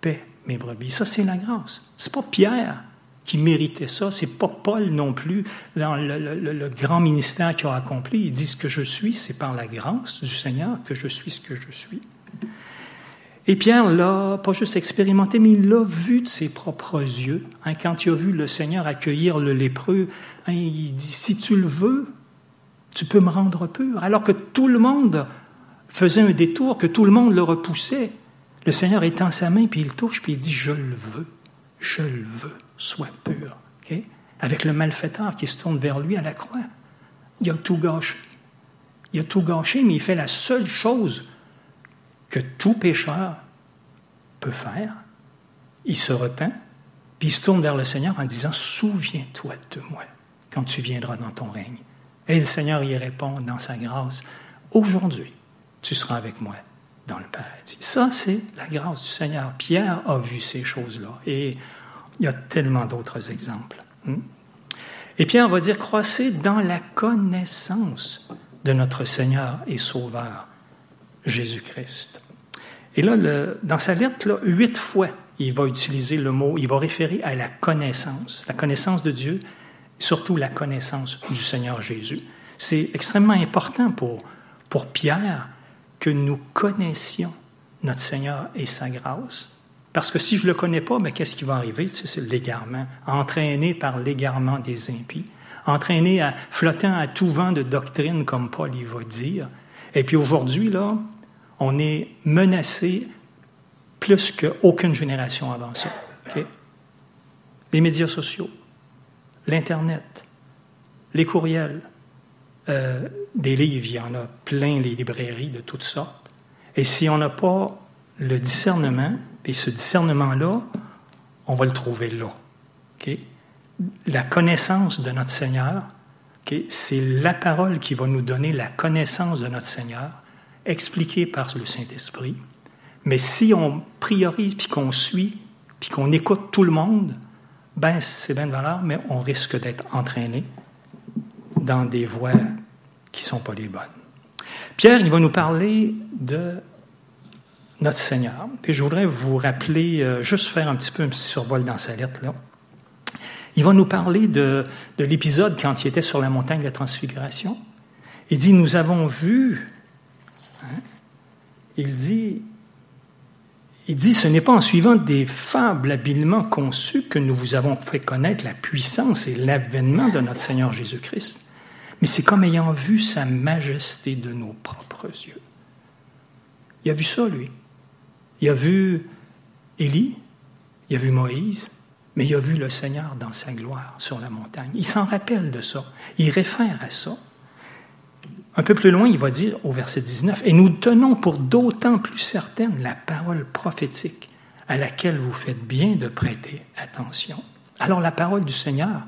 paix 0.00 0.24
mes 0.46 0.58
brebis. 0.58 0.90
Ça, 0.90 1.04
c'est 1.04 1.24
la 1.24 1.36
grâce. 1.36 1.80
C'est 1.96 2.12
pas 2.12 2.22
Pierre 2.22 2.84
qui 3.24 3.38
méritait 3.38 3.88
ça, 3.88 4.10
c'est 4.10 4.38
pas 4.38 4.48
Paul 4.48 4.90
non 4.90 5.12
plus 5.12 5.44
dans 5.76 5.96
le, 5.96 6.68
grand 6.68 7.00
ministère 7.00 7.54
qu'il 7.54 7.68
a 7.68 7.74
accompli. 7.74 8.26
Il 8.26 8.32
dit 8.32 8.46
ce 8.46 8.56
que 8.56 8.68
je 8.68 8.82
suis, 8.82 9.12
c'est 9.12 9.38
par 9.38 9.54
la 9.54 9.66
grâce 9.66 10.22
du 10.22 10.28
Seigneur 10.28 10.78
que 10.84 10.94
je 10.94 11.06
suis 11.06 11.30
ce 11.30 11.40
que 11.40 11.54
je 11.54 11.70
suis. 11.70 12.02
Et 13.46 13.56
Pierre 13.56 13.86
l'a 13.90 14.38
pas 14.42 14.52
juste 14.52 14.76
expérimenté, 14.76 15.38
mais 15.38 15.52
il 15.52 15.68
l'a 15.68 15.84
vu 15.84 16.22
de 16.22 16.28
ses 16.28 16.48
propres 16.48 17.00
yeux. 17.00 17.44
Hein, 17.64 17.74
quand 17.74 18.04
il 18.04 18.12
a 18.12 18.14
vu 18.14 18.32
le 18.32 18.46
Seigneur 18.46 18.86
accueillir 18.86 19.38
le 19.38 19.52
lépreux, 19.52 20.08
hein, 20.46 20.52
il 20.52 20.94
dit, 20.94 21.12
si 21.12 21.36
tu 21.36 21.56
le 21.56 21.66
veux, 21.66 22.06
tu 22.94 23.04
peux 23.04 23.20
me 23.20 23.30
rendre 23.30 23.66
pur. 23.66 24.02
Alors 24.02 24.22
que 24.22 24.32
tout 24.32 24.68
le 24.68 24.78
monde 24.78 25.26
faisait 25.88 26.22
un 26.22 26.30
détour, 26.30 26.78
que 26.78 26.86
tout 26.86 27.04
le 27.04 27.10
monde 27.10 27.34
le 27.34 27.42
repoussait. 27.42 28.12
Le 28.64 28.72
Seigneur 28.72 29.02
étend 29.02 29.32
sa 29.32 29.50
main, 29.50 29.66
puis 29.66 29.80
il 29.80 29.92
touche, 29.92 30.22
puis 30.22 30.34
il 30.34 30.38
dit, 30.38 30.52
je 30.52 30.70
le 30.70 30.94
veux, 30.94 31.26
je 31.80 32.02
le 32.02 32.22
veux, 32.22 32.54
sois 32.82 33.08
pur. 33.24 33.56
Avec 34.40 34.64
le 34.64 34.72
malfaiteur 34.72 35.36
qui 35.36 35.46
se 35.46 35.58
tourne 35.58 35.78
vers 35.78 36.00
lui 36.00 36.16
à 36.16 36.22
la 36.22 36.32
croix. 36.32 36.60
Il 37.40 37.50
a 37.50 37.54
tout 37.54 37.76
gâché. 37.76 38.16
Il 39.12 39.20
a 39.20 39.24
tout 39.24 39.42
gâché, 39.42 39.82
mais 39.84 39.94
il 39.94 40.00
fait 40.00 40.14
la 40.14 40.26
seule 40.26 40.66
chose 40.66 41.28
que 42.28 42.40
tout 42.40 42.74
pécheur 42.74 43.36
peut 44.40 44.50
faire. 44.50 44.94
Il 45.84 45.96
se 45.96 46.12
repent, 46.12 46.50
puis 47.18 47.28
il 47.28 47.32
se 47.32 47.42
tourne 47.42 47.60
vers 47.60 47.76
le 47.76 47.84
Seigneur 47.84 48.18
en 48.18 48.24
disant, 48.24 48.52
souviens-toi 48.52 49.54
de 49.70 49.80
moi 49.90 50.04
quand 50.50 50.64
tu 50.64 50.80
viendras 50.80 51.16
dans 51.16 51.30
ton 51.30 51.50
règne. 51.50 51.78
Et 52.26 52.36
le 52.36 52.40
Seigneur 52.46 52.82
y 52.82 52.96
répond 52.96 53.38
dans 53.40 53.58
sa 53.58 53.76
grâce, 53.76 54.22
aujourd'hui, 54.70 55.32
tu 55.82 55.94
seras 55.94 56.16
avec 56.16 56.40
moi 56.40 56.56
dans 57.06 57.18
le 57.18 57.26
paradis. 57.26 57.76
Ça, 57.80 58.10
c'est 58.10 58.40
la 58.56 58.66
grâce 58.66 59.02
du 59.02 59.08
Seigneur. 59.08 59.52
Pierre 59.58 60.00
a 60.08 60.18
vu 60.18 60.40
ces 60.40 60.64
choses-là. 60.64 61.20
Et 61.26 61.58
il 62.20 62.24
y 62.24 62.28
a 62.28 62.32
tellement 62.32 62.86
d'autres 62.86 63.30
exemples. 63.30 63.78
Hmm? 64.04 64.16
Et 65.18 65.26
Pierre 65.26 65.48
va 65.48 65.60
dire, 65.60 65.78
croissez 65.78 66.30
dans 66.30 66.60
la 66.60 66.78
connaissance 66.78 68.28
de 68.64 68.72
notre 68.72 69.04
Seigneur 69.04 69.58
et 69.66 69.78
Sauveur, 69.78 70.48
Jésus-Christ. 71.24 72.22
Et 72.96 73.02
là, 73.02 73.16
dans 73.62 73.78
sa 73.78 73.94
lettre, 73.94 74.40
huit 74.42 74.76
fois, 74.76 75.08
il 75.38 75.52
va 75.52 75.66
utiliser 75.66 76.16
le 76.16 76.30
mot, 76.30 76.56
il 76.58 76.68
va 76.68 76.78
référer 76.78 77.22
à 77.22 77.34
la 77.34 77.48
connaissance, 77.48 78.44
la 78.46 78.54
connaissance 78.54 79.02
de 79.02 79.10
Dieu, 79.10 79.40
surtout 79.98 80.36
la 80.36 80.48
connaissance 80.48 81.20
du 81.28 81.36
Seigneur 81.36 81.80
Jésus. 81.80 82.20
C'est 82.58 82.90
extrêmement 82.94 83.32
important 83.32 83.90
pour, 83.90 84.22
pour 84.68 84.86
Pierre 84.86 85.48
que 85.98 86.10
nous 86.10 86.38
connaissions 86.52 87.32
notre 87.82 88.00
Seigneur 88.00 88.48
et 88.54 88.66
sa 88.66 88.90
grâce. 88.90 89.52
Parce 89.92 90.10
que 90.10 90.18
si 90.18 90.38
je 90.38 90.42
ne 90.42 90.48
le 90.48 90.54
connais 90.54 90.80
pas, 90.80 90.98
mais 90.98 91.12
qu'est-ce 91.12 91.36
qui 91.36 91.44
va 91.44 91.56
arriver? 91.56 91.86
c'est 91.92 92.20
l'égarement, 92.20 92.86
entraîné 93.06 93.74
par 93.74 93.98
l'égarement 93.98 94.58
des 94.58 94.90
impies, 94.90 95.26
entraîné 95.66 96.22
à 96.22 96.34
flottant 96.50 96.94
à 96.94 97.06
tout 97.06 97.28
vent 97.28 97.52
de 97.52 97.62
doctrine, 97.62 98.24
comme 98.24 98.50
Paul 98.50 98.74
y 98.74 98.84
va 98.84 99.04
dire. 99.04 99.48
Et 99.94 100.04
puis 100.04 100.16
aujourd'hui, 100.16 100.70
là, 100.70 100.96
on 101.60 101.78
est 101.78 102.08
menacé 102.24 103.06
plus 104.00 104.32
qu'aucune 104.32 104.94
génération 104.94 105.52
avant 105.52 105.74
ça. 105.74 105.88
Les 107.72 107.80
médias 107.80 108.08
sociaux, 108.08 108.50
l'Internet, 109.46 110.24
les 111.14 111.24
courriels, 111.24 111.80
euh, 112.68 113.08
des 113.34 113.56
livres, 113.56 113.86
il 113.86 113.92
y 113.92 114.00
en 114.00 114.14
a 114.14 114.26
plein, 114.44 114.80
les 114.80 114.94
librairies 114.94 115.48
de 115.48 115.60
toutes 115.60 115.82
sortes. 115.82 116.28
Et 116.76 116.84
si 116.84 117.08
on 117.08 117.18
n'a 117.18 117.28
pas 117.28 117.81
le 118.18 118.38
discernement, 118.38 119.16
et 119.44 119.52
ce 119.52 119.70
discernement-là, 119.70 120.60
on 121.46 121.54
va 121.54 121.64
le 121.64 121.72
trouver 121.72 122.10
là. 122.10 122.28
La 124.06 124.22
connaissance 124.22 125.00
de 125.00 125.10
notre 125.10 125.30
Seigneur, 125.30 125.82
c'est 126.68 127.00
la 127.00 127.34
parole 127.34 127.78
qui 127.78 127.94
va 127.94 128.06
nous 128.06 128.22
donner 128.22 128.52
la 128.52 128.66
connaissance 128.66 129.40
de 129.40 129.48
notre 129.48 129.66
Seigneur, 129.66 130.10
expliquée 130.64 131.26
par 131.26 131.48
le 131.56 131.66
Saint-Esprit. 131.66 132.36
Mais 133.04 133.18
si 133.18 133.52
on 133.54 133.82
priorise, 133.98 134.54
puis 134.54 134.68
qu'on 134.68 134.92
suit, 134.92 135.38
puis 135.80 135.90
qu'on 135.90 136.12
écoute 136.12 136.52
tout 136.52 136.62
le 136.62 136.70
monde, 136.70 137.16
ben 137.76 138.00
c'est 138.00 138.34
bien 138.34 138.46
de 138.46 138.52
valeur, 138.52 138.82
mais 138.82 139.00
on 139.08 139.20
risque 139.20 139.58
d'être 139.60 139.84
entraîné 139.92 140.44
dans 141.60 141.84
des 141.84 142.06
voies 142.06 142.32
qui 143.10 143.22
ne 143.22 143.26
sont 143.26 143.40
pas 143.40 143.54
les 143.54 143.66
bonnes. 143.66 143.82
Pierre, 144.76 145.00
il 145.00 145.10
va 145.10 145.18
nous 145.18 145.30
parler 145.30 145.94
de 146.12 146.60
notre 147.82 147.98
Seigneur. 147.98 148.48
Puis 148.62 148.72
je 148.72 148.82
voudrais 148.82 149.06
vous 149.06 149.36
rappeler, 149.36 150.00
euh, 150.00 150.22
juste 150.22 150.48
faire 150.48 150.68
un 150.68 150.76
petit 150.76 150.90
peu 150.90 151.02
un 151.02 151.08
petit 151.08 151.20
survol 151.20 151.64
dans 151.64 151.78
sa 151.78 151.94
lettre 151.96 152.20
là. 152.22 152.34
Il 153.54 153.64
va 153.64 153.74
nous 153.74 153.84
parler 153.84 154.28
de, 154.28 154.64
de 154.96 155.04
l'épisode 155.04 155.60
quand 155.60 155.84
il 155.84 155.88
était 155.88 156.00
sur 156.00 156.20
la 156.20 156.30
montagne 156.30 156.60
de 156.60 156.64
la 156.64 156.70
transfiguration. 156.70 157.58
Il 158.30 158.38
dit, 158.38 158.54
nous 158.54 158.76
avons 158.76 159.06
vu, 159.06 159.68
hein, 160.62 160.80
il 161.76 161.94
dit, 161.94 162.40
il 163.88 163.96
dit, 163.96 164.14
ce 164.14 164.26
n'est 164.26 164.40
pas 164.40 164.52
en 164.52 164.62
suivant 164.62 164.94
des 164.94 165.26
fables 165.26 165.90
habilement 165.90 166.44
conçues 166.44 167.02
que 167.02 167.18
nous 167.18 167.34
vous 167.34 167.54
avons 167.54 167.76
fait 167.76 168.00
connaître 168.00 168.44
la 168.44 168.54
puissance 168.54 169.26
et 169.26 169.34
l'avènement 169.34 170.08
de 170.08 170.20
notre 170.20 170.40
Seigneur 170.40 170.72
Jésus-Christ, 170.72 171.44
mais 172.00 172.06
c'est 172.06 172.22
comme 172.22 172.44
ayant 172.44 172.72
vu 172.72 172.98
sa 172.98 173.26
majesté 173.26 174.14
de 174.14 174.32
nos 174.32 174.54
propres 174.62 175.10
yeux. 175.26 175.40
Il 176.84 176.90
a 176.90 176.94
vu 176.94 177.04
ça, 177.04 177.28
lui. 177.28 177.50
Il 178.42 178.48
a 178.48 178.54
vu 178.54 179.08
Élie, 179.78 180.16
il 180.90 180.96
a 180.96 180.98
vu 180.98 181.12
Moïse, 181.12 181.70
mais 182.16 182.26
il 182.26 182.34
a 182.34 182.40
vu 182.40 182.56
le 182.56 182.68
Seigneur 182.68 183.14
dans 183.14 183.32
sa 183.32 183.52
gloire 183.52 183.94
sur 183.98 184.18
la 184.18 184.30
montagne. 184.30 184.70
Il 184.74 184.84
s'en 184.84 185.04
rappelle 185.04 185.52
de 185.52 185.60
ça. 185.60 185.84
Il 186.18 186.30
réfère 186.30 186.78
à 186.82 186.90
ça. 186.90 187.16
Un 188.56 188.62
peu 188.64 188.74
plus 188.74 188.90
loin, 188.90 189.06
il 189.06 189.16
va 189.16 189.30
dire 189.30 189.56
au 189.64 189.70
verset 189.70 190.02
19, 190.02 190.42
Et 190.44 190.52
nous 190.52 190.68
tenons 190.70 191.14
pour 191.14 191.38
d'autant 191.38 191.98
plus 191.98 192.18
certaine 192.18 192.82
la 192.82 192.94
parole 192.94 193.46
prophétique 193.46 194.28
à 194.68 194.76
laquelle 194.76 195.18
vous 195.18 195.32
faites 195.32 195.64
bien 195.64 195.94
de 195.94 196.08
prêter 196.08 196.62
attention. 196.76 197.42
Alors 197.78 198.00
la 198.00 198.12
parole 198.12 198.44
du 198.44 198.52
Seigneur, 198.52 199.06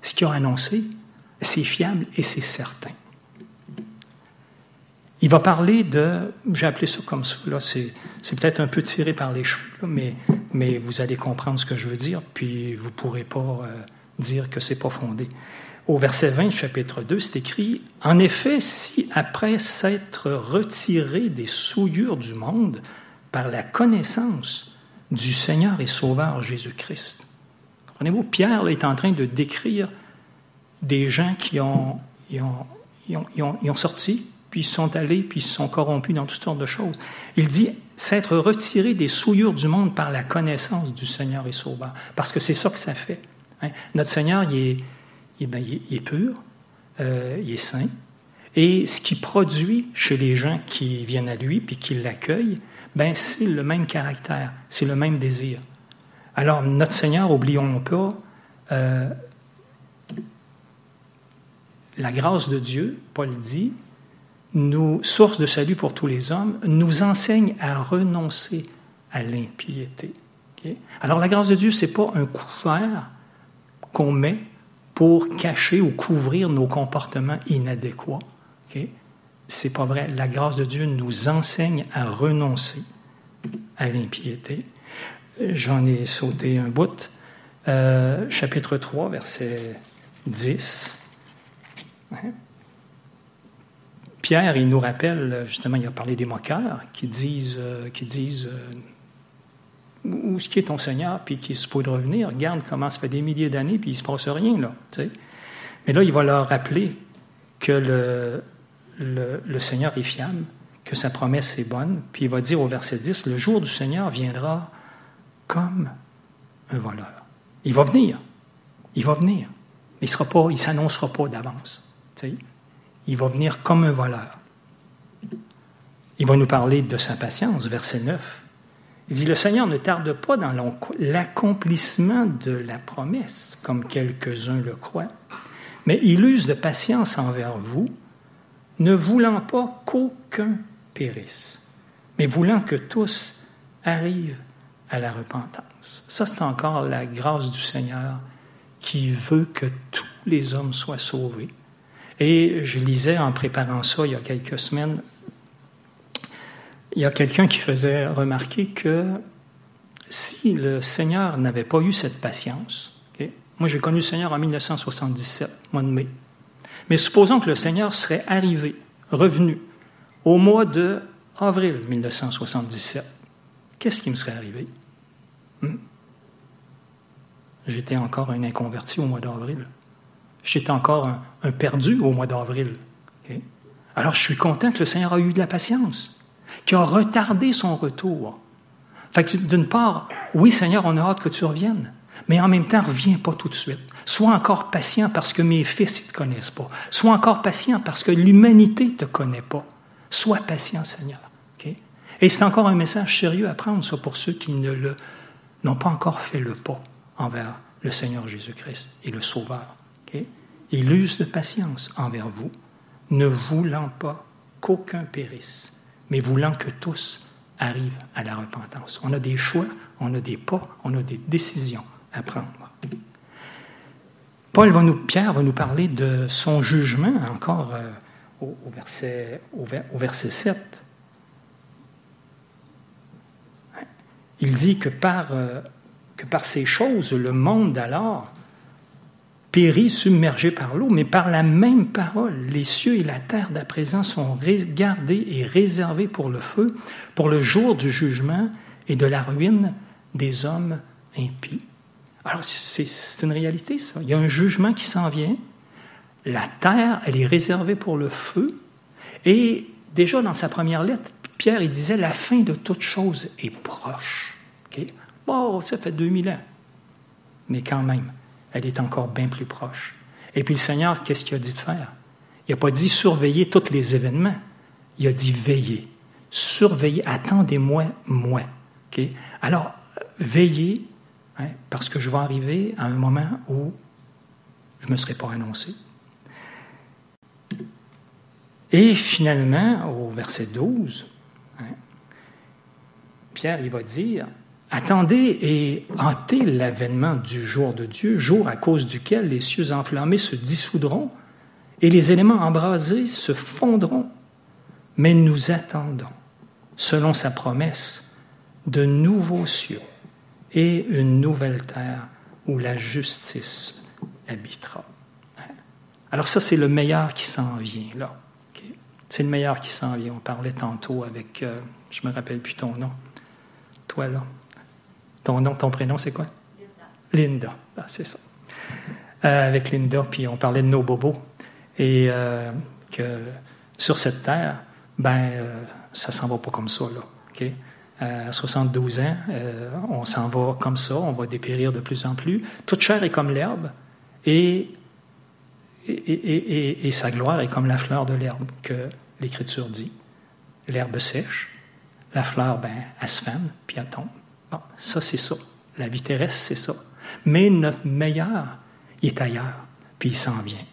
ce 0.00 0.14
qu'il 0.14 0.28
a 0.28 0.32
annoncé, 0.32 0.84
c'est 1.40 1.64
fiable 1.64 2.06
et 2.16 2.22
c'est 2.22 2.40
certain. 2.40 2.92
Il 5.22 5.28
va 5.28 5.38
parler 5.38 5.84
de, 5.84 6.32
j'ai 6.52 6.66
appelé 6.66 6.86
ça 6.86 7.00
comme 7.04 7.24
ça, 7.24 7.36
là, 7.46 7.60
c'est, 7.60 7.92
peut-être 8.36 8.60
un 8.60 8.66
peu 8.66 8.82
tiré 8.82 9.12
par 9.12 9.32
les 9.32 9.44
cheveux, 9.44 9.86
mais, 9.86 10.14
mais 10.54 10.78
vous 10.78 11.02
allez 11.02 11.16
comprendre 11.16 11.58
ce 11.58 11.66
que 11.66 11.76
je 11.76 11.88
veux 11.88 11.98
dire, 11.98 12.22
puis 12.22 12.74
vous 12.74 12.86
ne 12.86 12.94
pourrez 12.94 13.24
pas 13.24 13.60
euh, 13.64 13.76
dire 14.18 14.48
que 14.48 14.60
c'est 14.60 14.78
pas 14.78 14.88
fondé. 14.88 15.28
Au 15.88 15.98
verset 15.98 16.30
20, 16.30 16.50
chapitre 16.50 17.02
2, 17.02 17.20
c'est 17.20 17.36
écrit 17.36 17.82
En 18.02 18.18
effet, 18.18 18.60
si 18.60 19.10
après 19.14 19.58
s'être 19.58 20.30
retiré 20.30 21.28
des 21.28 21.46
souillures 21.46 22.16
du 22.16 22.32
monde 22.32 22.80
par 23.30 23.48
la 23.48 23.62
connaissance 23.62 24.72
du 25.10 25.32
Seigneur 25.34 25.80
et 25.80 25.86
Sauveur 25.86 26.40
Jésus-Christ. 26.40 27.26
Comprenez-vous, 27.88 28.22
Pierre 28.22 28.68
est 28.68 28.84
en 28.84 28.94
train 28.94 29.12
de 29.12 29.26
décrire 29.26 29.88
des 30.80 31.08
gens 31.08 31.34
qui 31.38 31.60
ont, 31.60 31.98
ont, 32.32 33.58
ont 33.62 33.74
sorti 33.74 34.26
puis 34.50 34.60
ils 34.60 34.64
sont 34.64 34.96
allés, 34.96 35.22
puis 35.22 35.40
ils 35.40 35.44
sont 35.44 35.68
corrompus 35.68 36.14
dans 36.14 36.26
toutes 36.26 36.42
sortes 36.42 36.58
de 36.58 36.66
choses. 36.66 36.96
Il 37.36 37.48
dit 37.48 37.70
s'être 37.96 38.36
retiré 38.36 38.94
des 38.94 39.08
souillures 39.08 39.52
du 39.52 39.68
monde 39.68 39.94
par 39.94 40.10
la 40.10 40.22
connaissance 40.22 40.94
du 40.94 41.06
Seigneur 41.06 41.46
et 41.46 41.52
Sauveur, 41.52 41.94
parce 42.16 42.32
que 42.32 42.40
c'est 42.40 42.54
ça 42.54 42.70
que 42.70 42.78
ça 42.78 42.94
fait. 42.94 43.20
Hein. 43.62 43.70
Notre 43.94 44.10
Seigneur, 44.10 44.50
il 44.50 44.82
est, 45.40 45.46
ben, 45.46 45.64
pur, 46.04 46.34
euh, 46.98 47.40
il 47.42 47.52
est 47.52 47.56
saint, 47.56 47.88
et 48.56 48.86
ce 48.86 49.00
qui 49.00 49.14
produit 49.14 49.88
chez 49.94 50.16
les 50.16 50.34
gens 50.34 50.60
qui 50.66 51.04
viennent 51.04 51.28
à 51.28 51.36
lui, 51.36 51.60
puis 51.60 51.76
qui 51.76 51.94
l'accueillent, 51.94 52.56
ben, 52.96 53.14
c'est 53.14 53.46
le 53.46 53.62
même 53.62 53.86
caractère, 53.86 54.52
c'est 54.68 54.86
le 54.86 54.96
même 54.96 55.18
désir. 55.18 55.60
Alors, 56.34 56.62
notre 56.62 56.92
Seigneur, 56.92 57.30
oublions 57.30 57.80
pas, 57.80 58.08
euh, 58.72 59.10
la 61.98 62.12
grâce 62.12 62.48
de 62.48 62.58
Dieu, 62.58 62.98
Paul 63.14 63.36
dit, 63.38 63.72
source 65.02 65.38
de 65.38 65.46
salut 65.46 65.76
pour 65.76 65.94
tous 65.94 66.06
les 66.06 66.32
hommes, 66.32 66.58
nous 66.64 67.02
enseigne 67.02 67.54
à 67.60 67.80
renoncer 67.82 68.68
à 69.12 69.22
l'impiété. 69.22 70.12
Alors 71.00 71.18
la 71.18 71.28
grâce 71.28 71.48
de 71.48 71.54
Dieu, 71.54 71.70
c'est 71.70 71.92
pas 71.92 72.10
un 72.14 72.26
couvert 72.26 73.10
qu'on 73.92 74.12
met 74.12 74.38
pour 74.94 75.34
cacher 75.36 75.80
ou 75.80 75.90
couvrir 75.90 76.48
nos 76.48 76.66
comportements 76.66 77.38
inadéquats. 77.48 78.18
Okay? 78.68 78.92
C'est 79.48 79.72
pas 79.72 79.84
vrai. 79.84 80.08
La 80.08 80.28
grâce 80.28 80.56
de 80.56 80.64
Dieu 80.64 80.84
nous 80.84 81.28
enseigne 81.28 81.86
à 81.92 82.04
renoncer 82.04 82.82
à 83.76 83.88
l'impiété. 83.88 84.62
J'en 85.40 85.84
ai 85.84 86.06
sauté 86.06 86.58
un 86.58 86.68
bout. 86.68 87.08
Euh, 87.66 88.28
chapitre 88.28 88.76
3, 88.76 89.08
verset 89.08 89.76
10. 90.26 90.94
Pierre, 94.22 94.56
il 94.56 94.68
nous 94.68 94.80
rappelle, 94.80 95.44
justement, 95.46 95.76
il 95.76 95.86
a 95.86 95.90
parlé 95.90 96.16
des 96.16 96.26
moqueurs 96.26 96.80
qui 96.92 97.06
disent, 97.06 97.56
euh, 97.58 97.88
qui 97.88 98.04
disent 98.04 98.50
euh, 98.52 98.74
où 100.04 100.36
est-ce 100.36 100.48
qui 100.48 100.58
est 100.58 100.64
ton 100.64 100.78
Seigneur, 100.78 101.20
puis 101.20 101.38
qui 101.38 101.54
se 101.54 101.66
peut 101.68 101.82
revenir. 101.86 102.28
Regarde 102.28 102.62
comment 102.68 102.90
ça 102.90 103.00
fait 103.00 103.08
des 103.08 103.22
milliers 103.22 103.50
d'années, 103.50 103.78
puis 103.78 103.90
il 103.90 103.94
ne 103.94 103.98
se 103.98 104.02
passe 104.02 104.28
rien, 104.28 104.58
là. 104.58 104.72
Mais 105.86 105.92
là, 105.92 106.02
il 106.02 106.12
va 106.12 106.22
leur 106.22 106.48
rappeler 106.48 106.96
que 107.58 108.42
le, 108.98 109.60
Seigneur 109.60 109.96
est 109.96 110.02
fiable, 110.02 110.44
que 110.84 110.96
sa 110.96 111.10
promesse 111.10 111.58
est 111.58 111.68
bonne, 111.68 112.02
puis 112.12 112.24
il 112.24 112.30
va 112.30 112.40
dire 112.40 112.60
au 112.60 112.66
verset 112.66 112.98
10, 112.98 113.26
le 113.26 113.36
jour 113.36 113.60
du 113.60 113.68
Seigneur 113.68 114.10
viendra 114.10 114.70
comme 115.46 115.90
un 116.70 116.78
voleur. 116.78 117.24
Il 117.64 117.74
va 117.74 117.84
venir. 117.84 118.18
Il 118.94 119.04
va 119.04 119.14
venir. 119.14 119.48
Mais 120.00 120.08
il 120.08 120.52
ne 120.52 120.56
s'annoncera 120.56 121.12
pas 121.12 121.28
d'avance. 121.28 121.82
Il 123.06 123.16
va 123.16 123.28
venir 123.28 123.62
comme 123.62 123.84
un 123.84 123.92
voleur. 123.92 124.38
Il 126.18 126.26
va 126.26 126.36
nous 126.36 126.46
parler 126.46 126.82
de 126.82 126.98
sa 126.98 127.14
patience, 127.16 127.66
verset 127.66 128.00
9. 128.00 128.42
Il 129.08 129.16
dit, 129.16 129.24
le 129.24 129.34
Seigneur 129.34 129.66
ne 129.66 129.76
tarde 129.76 130.12
pas 130.12 130.36
dans 130.36 130.52
l'accomplissement 130.98 132.26
de 132.26 132.52
la 132.52 132.78
promesse, 132.78 133.58
comme 133.62 133.84
quelques-uns 133.84 134.60
le 134.60 134.76
croient, 134.76 135.08
mais 135.86 135.98
il 136.02 136.24
use 136.24 136.46
de 136.46 136.54
patience 136.54 137.18
envers 137.18 137.56
vous, 137.58 137.88
ne 138.78 138.94
voulant 138.94 139.40
pas 139.40 139.82
qu'aucun 139.84 140.58
périsse, 140.94 141.66
mais 142.18 142.26
voulant 142.26 142.60
que 142.60 142.76
tous 142.76 143.40
arrivent 143.84 144.38
à 144.90 145.00
la 145.00 145.10
repentance. 145.10 146.04
Ça, 146.06 146.26
c'est 146.26 146.42
encore 146.42 146.82
la 146.82 147.06
grâce 147.06 147.50
du 147.50 147.60
Seigneur 147.60 148.20
qui 148.78 149.10
veut 149.10 149.46
que 149.46 149.66
tous 149.90 150.06
les 150.26 150.54
hommes 150.54 150.72
soient 150.72 150.98
sauvés 150.98 151.48
et 152.20 152.62
je 152.62 152.78
lisais 152.78 153.18
en 153.18 153.32
préparant 153.32 153.82
ça 153.82 154.06
il 154.06 154.12
y 154.12 154.14
a 154.14 154.20
quelques 154.20 154.58
semaines, 154.58 155.02
il 156.94 157.02
y 157.02 157.04
a 157.04 157.10
quelqu'un 157.10 157.48
qui 157.48 157.58
faisait 157.58 158.06
remarquer 158.06 158.66
que 158.66 159.06
si 160.08 160.54
le 160.54 160.80
Seigneur 160.80 161.38
n'avait 161.38 161.64
pas 161.64 161.80
eu 161.80 161.92
cette 161.92 162.20
patience, 162.20 162.96
moi 163.58 163.68
j'ai 163.68 163.78
connu 163.78 163.96
le 163.96 164.02
Seigneur 164.02 164.32
en 164.32 164.38
1977, 164.38 165.50
mois 165.72 165.82
de 165.82 165.88
mai, 165.88 166.06
mais 166.88 166.96
supposons 166.96 167.40
que 167.40 167.46
le 167.46 167.54
Seigneur 167.54 167.92
serait 167.92 168.24
arrivé, 168.26 168.74
revenu, 169.10 169.58
au 170.24 170.38
mois 170.38 170.64
de 170.64 171.02
avril 171.38 171.80
1977, 171.88 173.04
qu'est-ce 173.78 174.02
qui 174.02 174.10
me 174.10 174.16
serait 174.16 174.32
arrivé? 174.32 174.66
Hmm? 175.62 175.76
J'étais 177.66 177.96
encore 177.96 178.30
un 178.30 178.42
inconverti 178.42 179.00
au 179.00 179.04
mois 179.04 179.20
d'avril. 179.20 179.64
J'étais 180.42 180.70
encore 180.70 181.08
un, 181.42 181.52
perdu 181.52 182.00
au 182.00 182.12
mois 182.12 182.26
d'avril. 182.26 182.74
Alors 183.96 184.14
je 184.14 184.20
suis 184.20 184.36
content 184.36 184.72
que 184.72 184.78
le 184.78 184.86
Seigneur 184.86 185.12
a 185.12 185.18
eu 185.18 185.32
de 185.32 185.38
la 185.38 185.46
patience, 185.46 186.16
qu'il 186.64 186.76
a 186.76 186.84
retardé 186.84 187.52
son 187.52 187.76
retour. 187.76 188.38
Fait 189.12 189.36
d'une 189.36 189.66
part, 189.66 190.08
oui 190.34 190.50
Seigneur, 190.50 190.84
on 190.86 190.96
a 190.96 191.00
hâte 191.02 191.20
que 191.20 191.28
tu 191.28 191.44
reviennes, 191.44 191.92
mais 192.28 192.40
en 192.40 192.48
même 192.48 192.66
temps, 192.66 192.80
reviens 192.80 193.18
pas 193.18 193.32
tout 193.32 193.48
de 193.48 193.54
suite. 193.54 193.80
Sois 194.04 194.30
encore 194.30 194.70
patient 194.70 195.10
parce 195.10 195.32
que 195.32 195.42
mes 195.42 195.64
fils 195.64 196.02
ne 196.02 196.08
te 196.08 196.12
connaissent 196.12 196.50
pas. 196.50 196.68
Sois 196.90 197.12
encore 197.12 197.42
patient 197.42 197.80
parce 197.80 198.04
que 198.04 198.12
l'humanité 198.12 198.86
ne 198.86 198.90
te 198.90 199.04
connaît 199.04 199.42
pas. 199.42 199.64
Sois 200.08 200.38
patient, 200.38 200.84
Seigneur. 200.84 201.20
Et 202.20 202.28
c'est 202.28 202.44
encore 202.44 202.68
un 202.68 202.74
message 202.74 203.18
sérieux 203.18 203.48
à 203.48 203.54
prendre, 203.54 203.82
ça, 203.82 203.96
pour 203.96 204.16
ceux 204.16 204.32
qui 204.32 204.52
n'ont 204.52 205.74
pas 205.74 205.88
encore 205.88 206.20
fait 206.20 206.40
le 206.40 206.54
pas 206.54 206.82
envers 207.16 207.54
le 207.82 207.90
Seigneur 207.90 208.28
Jésus-Christ 208.28 209.00
et 209.04 209.10
le 209.10 209.20
Sauveur. 209.20 209.74
Il 210.72 210.92
use 210.92 211.18
de 211.18 211.24
patience 211.24 211.90
envers 211.96 212.28
vous, 212.28 212.50
ne 213.10 213.26
voulant 213.26 213.90
pas 213.98 214.24
qu'aucun 214.60 215.04
périsse, 215.04 215.80
mais 216.10 216.20
voulant 216.20 216.52
que 216.52 216.70
tous 216.70 217.26
arrivent 217.58 217.98
à 218.14 218.22
la 218.22 218.36
repentance. 218.36 219.00
On 219.02 219.12
a 219.12 219.18
des 219.18 219.36
choix, 219.36 219.66
on 219.98 220.14
a 220.14 220.20
des 220.20 220.36
pas, 220.36 220.76
on 220.84 220.94
a 220.94 221.02
des 221.02 221.18
décisions 221.18 221.84
à 222.12 222.22
prendre. 222.22 222.46
Paul 224.52 224.70
va 224.70 224.82
nous, 224.82 224.96
Pierre 224.96 225.32
va 225.32 225.42
nous 225.42 225.52
parler 225.52 225.86
de 225.86 226.26
son 226.28 226.60
jugement 226.60 227.14
encore 227.30 227.72
euh, 227.72 227.90
au, 228.40 228.56
verset, 228.72 229.40
au, 229.52 229.64
verset 229.98 230.30
7. 230.30 230.82
Il 234.40 234.54
dit 234.54 234.78
que 234.78 234.88
par, 234.88 235.28
euh, 235.32 235.60
que 236.16 236.26
par 236.26 236.44
ces 236.44 236.66
choses, 236.66 237.12
le 237.12 237.32
monde 237.32 237.78
alors 237.78 238.32
périt 239.52 239.90
submergé 239.90 240.50
par 240.50 240.76
l'eau, 240.76 240.88
mais 240.90 241.04
par 241.04 241.30
la 241.30 241.42
même 241.42 241.86
parole, 241.86 242.46
les 242.48 242.64
cieux 242.64 242.96
et 242.96 243.02
la 243.02 243.18
terre 243.18 243.50
d'à 243.50 243.64
présent 243.64 244.02
sont 244.02 244.38
gardés 244.74 245.26
et 245.28 245.44
réservés 245.44 246.08
pour 246.08 246.30
le 246.30 246.40
feu, 246.40 246.74
pour 247.14 247.28
le 247.28 247.40
jour 247.40 247.74
du 247.74 247.90
jugement 247.90 248.50
et 248.88 248.96
de 248.96 249.06
la 249.06 249.22
ruine 249.22 249.74
des 250.14 250.44
hommes 250.44 250.80
impies. 251.16 251.62
Alors, 252.24 252.44
c'est 252.44 253.24
une 253.24 253.32
réalité, 253.32 253.78
ça. 253.78 254.00
Il 254.02 254.08
y 254.08 254.14
a 254.14 254.18
un 254.18 254.28
jugement 254.28 254.74
qui 254.74 254.84
s'en 254.84 255.08
vient. 255.08 255.36
La 256.24 256.46
terre, 256.60 257.00
elle 257.06 257.16
est 257.16 257.26
réservée 257.26 257.76
pour 257.76 257.96
le 257.96 258.08
feu. 258.08 258.48
Et 259.24 259.66
déjà 259.94 260.20
dans 260.22 260.34
sa 260.34 260.48
première 260.48 260.82
lettre, 260.82 261.12
Pierre, 261.38 261.62
il 261.62 261.70
disait, 261.70 261.96
la 261.96 262.10
fin 262.10 262.40
de 262.40 262.52
toute 262.52 262.82
chose 262.82 263.30
est 263.38 263.50
proche. 263.50 264.34
Bon, 265.26 265.60
ça 265.60 265.78
fait 265.78 265.92
2000 265.92 266.28
ans. 266.28 266.40
Mais 267.48 267.62
quand 267.62 267.82
même, 267.82 268.12
elle 268.52 268.66
est 268.66 268.80
encore 268.80 269.08
bien 269.08 269.28
plus 269.28 269.44
proche. 269.44 269.94
Et 270.34 270.44
puis 270.44 270.54
le 270.54 270.58
Seigneur, 270.58 271.02
qu'est-ce 271.02 271.24
qu'il 271.24 271.36
a 271.36 271.38
dit 271.38 271.52
de 271.52 271.58
faire? 271.58 271.92
Il 272.48 272.52
n'a 272.52 272.56
pas 272.56 272.70
dit 272.70 272.88
surveiller 272.88 273.48
tous 273.48 273.70
les 273.70 273.94
événements. 273.94 274.36
Il 274.98 275.06
a 275.06 275.12
dit 275.12 275.32
veiller. 275.32 275.88
Surveiller. 276.30 277.06
Attendez-moi, 277.06 277.86
moi. 278.06 278.42
Alors, 279.40 279.72
veillez, 280.18 280.86
hein, 281.38 281.48
parce 281.70 281.88
que 281.88 281.98
je 281.98 282.10
vais 282.10 282.18
arriver 282.18 282.74
à 282.76 282.86
un 282.86 282.90
moment 282.90 283.40
où 283.48 283.72
je 284.80 284.86
ne 284.86 284.92
me 284.92 284.96
serai 284.96 285.14
pas 285.14 285.32
annoncé. 285.32 285.74
Et 288.72 288.94
finalement, 288.94 289.90
au 289.90 290.10
verset 290.10 290.46
12, 290.46 291.06
hein, 291.58 291.64
Pierre, 293.34 293.60
il 293.60 293.70
va 293.70 293.82
dire, 293.82 294.26
Attendez 294.70 295.38
et 295.42 295.86
hantez 295.98 296.44
l'avènement 296.44 297.16
du 297.16 297.44
jour 297.44 297.74
de 297.74 297.86
Dieu, 297.86 298.18
jour 298.18 298.46
à 298.46 298.56
cause 298.56 298.86
duquel 298.86 299.28
les 299.28 299.40
cieux 299.40 299.72
enflammés 299.72 300.18
se 300.18 300.36
dissoudront 300.36 301.10
et 301.82 301.90
les 301.90 302.12
éléments 302.12 302.42
embrasés 302.42 303.06
se 303.06 303.34
fondront. 303.34 304.06
Mais 304.96 305.14
nous 305.14 305.50
attendons, 305.50 306.06
selon 306.76 307.14
sa 307.14 307.30
promesse, 307.30 308.14
de 308.66 308.84
nouveaux 308.84 309.46
cieux 309.46 309.80
et 310.52 310.86
une 310.86 311.20
nouvelle 311.20 311.62
terre 311.66 312.06
où 312.46 312.58
la 312.58 312.76
justice 312.76 313.82
habitera. 314.28 314.84
Alors 316.12 316.26
ça, 316.26 316.40
c'est 316.40 316.56
le 316.56 316.68
meilleur 316.68 317.14
qui 317.14 317.24
s'en 317.24 317.56
vient, 317.56 317.88
là. 317.96 318.20
C'est 319.08 319.24
le 319.24 319.28
meilleur 319.28 319.58
qui 319.58 319.72
s'en 319.72 319.96
vient. 319.96 320.12
On 320.14 320.20
parlait 320.20 320.52
tantôt 320.52 321.02
avec, 321.02 321.42
euh, 321.42 321.58
je 321.90 322.06
me 322.06 322.12
rappelle 322.12 322.38
plus 322.38 322.54
ton 322.54 322.76
nom, 322.76 322.92
toi 323.88 324.06
là. 324.06 324.22
Ton 325.24 325.40
nom, 325.40 325.54
ton 325.54 325.70
prénom, 325.70 325.98
c'est 325.98 326.12
quoi? 326.12 326.26
Linda. 327.12 327.48
Linda, 327.48 327.56
ah, 327.76 327.84
c'est 327.88 328.06
ça. 328.06 328.18
Euh, 329.24 329.48
avec 329.48 329.70
Linda, 329.70 330.02
puis 330.10 330.26
on 330.26 330.36
parlait 330.36 330.62
de 330.62 330.68
nos 330.68 330.82
bobos. 330.82 331.16
Et 331.78 332.06
euh, 332.08 332.50
que 332.90 333.20
sur 333.76 333.98
cette 333.98 334.22
terre, 334.22 334.62
ben, 334.98 335.30
euh, 335.32 335.62
ça 335.92 336.10
s'en 336.10 336.26
va 336.26 336.38
pas 336.38 336.50
comme 336.50 336.68
ça, 336.68 336.84
là. 336.84 337.02
OK? 337.30 337.52
À 338.02 338.32
72 338.32 338.98
ans, 339.00 339.16
on 339.90 340.06
s'en 340.06 340.28
va 340.28 340.56
comme 340.58 340.78
ça, 340.78 340.96
on 340.96 341.12
va 341.12 341.26
dépérir 341.26 341.70
de 341.70 341.80
plus 341.80 342.06
en 342.06 342.14
plus. 342.14 342.42
Toute 342.64 342.80
chair 342.80 343.04
est 343.04 343.10
comme 343.10 343.30
l'herbe, 343.30 343.70
et, 344.24 344.70
et, 345.86 345.92
et, 345.92 346.88
et, 346.88 346.92
sa 346.92 347.10
gloire 347.10 347.40
est 347.42 347.48
comme 347.48 347.66
la 347.66 347.76
fleur 347.76 348.06
de 348.06 348.14
l'herbe, 348.14 348.50
que 348.62 348.88
l'Écriture 349.20 349.68
dit. 349.68 349.92
L'herbe 350.66 350.98
sèche, 350.98 351.50
la 352.14 352.22
fleur, 352.22 352.56
ben, 352.56 352.72
elle 353.02 353.08
se 353.08 353.22
fane, 353.22 353.50
puis 353.66 353.76
elle 353.78 353.90
tombe. 353.90 354.06
Bon, 354.50 354.60
ça, 354.78 355.00
c'est 355.00 355.16
ça. 355.16 355.36
La 355.78 355.88
vie 355.88 356.00
terrestre, 356.00 356.38
c'est 356.38 356.54
ça. 356.54 356.74
Mais 357.24 357.50
notre 357.50 357.86
meilleur, 357.86 358.58
il 359.02 359.08
est 359.08 359.20
ailleurs, 359.20 359.66
puis 359.98 360.10
il 360.10 360.16
s'en 360.16 360.42
vient. 360.42 360.64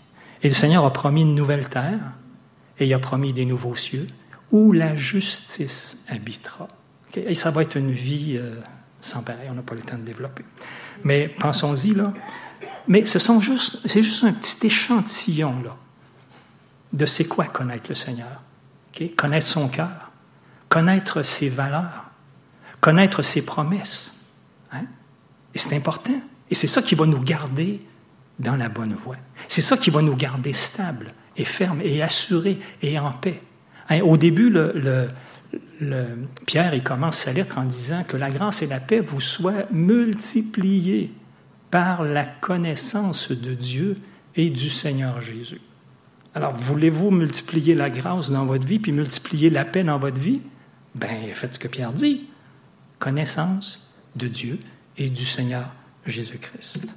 Et 0.44 0.50
le 0.50 0.54
Seigneur 0.54 0.86
a 0.86 0.94
promis 0.94 1.22
une 1.22 1.36
nouvelle 1.36 1.70
terre, 1.70 2.00
et 2.80 2.86
il 2.86 2.94
a 2.94 3.00
promis 3.00 3.34
des 3.34 3.46
nouveaux 3.46 3.76
cieux, 3.76 4.08
où 4.52 4.72
la 4.72 4.96
justice 4.96 6.06
habitera. 6.08 6.68
Et 7.16 7.36
ça 7.36 7.52
va 7.52 7.64
être 7.64 7.76
une 7.78 7.92
vie 7.92 8.38
euh, 8.38 8.62
sans 9.02 9.24
pareil, 9.24 9.48
on 9.50 9.54
n'a 9.54 9.62
pas 9.62 9.76
le 9.76 9.82
temps 9.82 9.98
de 9.98 10.04
développer. 10.04 10.46
Mais 11.04 11.28
pensons-y, 11.28 11.94
là. 11.94 12.14
Mais 12.88 13.06
ce 13.06 13.20
sont 13.20 13.40
juste, 13.40 13.80
c'est 13.86 14.02
juste 14.02 14.24
un 14.24 14.34
petit 14.34 14.68
échantillon, 14.68 15.62
là, 15.64 15.76
de 16.94 17.06
c'est 17.06 17.26
quoi 17.26 17.46
connaître 17.46 17.90
le 17.90 17.96
Seigneur. 17.96 18.42
Connaître 19.16 19.46
son 19.46 19.68
cœur, 19.68 20.12
connaître 20.70 21.22
ses 21.22 21.50
valeurs, 21.50 22.07
connaître 22.88 23.22
ses 23.22 23.44
promesses. 23.44 24.16
Hein? 24.72 24.86
Et 25.54 25.58
c'est 25.58 25.76
important. 25.76 26.22
Et 26.50 26.56
c'est 26.56 26.68
ça 26.68 26.82
qui 26.82 26.96
va 26.96 27.06
nous 27.06 27.20
garder 27.20 27.82
dans 28.40 28.56
la 28.56 28.70
bonne 28.70 28.94
voie. 28.94 29.18
C'est 29.50 29.62
ça 29.62 29.76
qui 29.76 29.90
va 29.90 30.02
nous 30.02 30.16
garder 30.16 30.54
stables 30.54 31.12
et 31.36 31.44
fermes 31.44 31.82
et 31.82 32.02
assurés 32.02 32.60
et 32.82 32.98
en 32.98 33.12
paix. 33.12 33.42
Hein? 33.90 34.00
Au 34.04 34.16
début, 34.16 34.56
Pierre 36.46 36.74
il 36.76 36.82
commence 36.82 37.18
sa 37.18 37.34
lettre 37.34 37.58
en 37.58 37.66
disant 37.66 38.06
que 38.08 38.16
la 38.16 38.32
grâce 38.32 38.62
et 38.62 38.68
la 38.68 38.80
paix 38.80 39.02
vous 39.02 39.20
soient 39.20 39.66
multipliées 39.70 41.12
par 41.70 42.04
la 42.04 42.24
connaissance 42.24 43.34
de 43.34 43.54
Dieu 43.54 43.98
et 44.38 44.50
du 44.50 44.70
Seigneur 44.70 45.20
Jésus. 45.20 45.60
Alors, 46.34 46.54
voulez-vous 46.56 47.12
multiplier 47.12 47.76
la 47.76 47.90
grâce 47.90 48.32
dans 48.32 48.46
votre 48.46 48.66
vie 48.66 48.80
puis 48.80 48.94
multiplier 48.94 49.50
la 49.50 49.66
paix 49.66 49.84
dans 49.84 50.00
votre 50.00 50.22
vie? 50.22 50.40
Ben, 50.96 51.34
faites 51.34 51.56
ce 51.56 51.60
que 51.60 51.68
Pierre 51.68 51.92
dit 51.92 52.28
connaissance 53.00 53.90
de 54.16 54.28
Dieu 54.28 54.60
et 54.98 55.10
du 55.10 55.26
Seigneur 55.26 55.72
Jésus-Christ. 56.06 56.88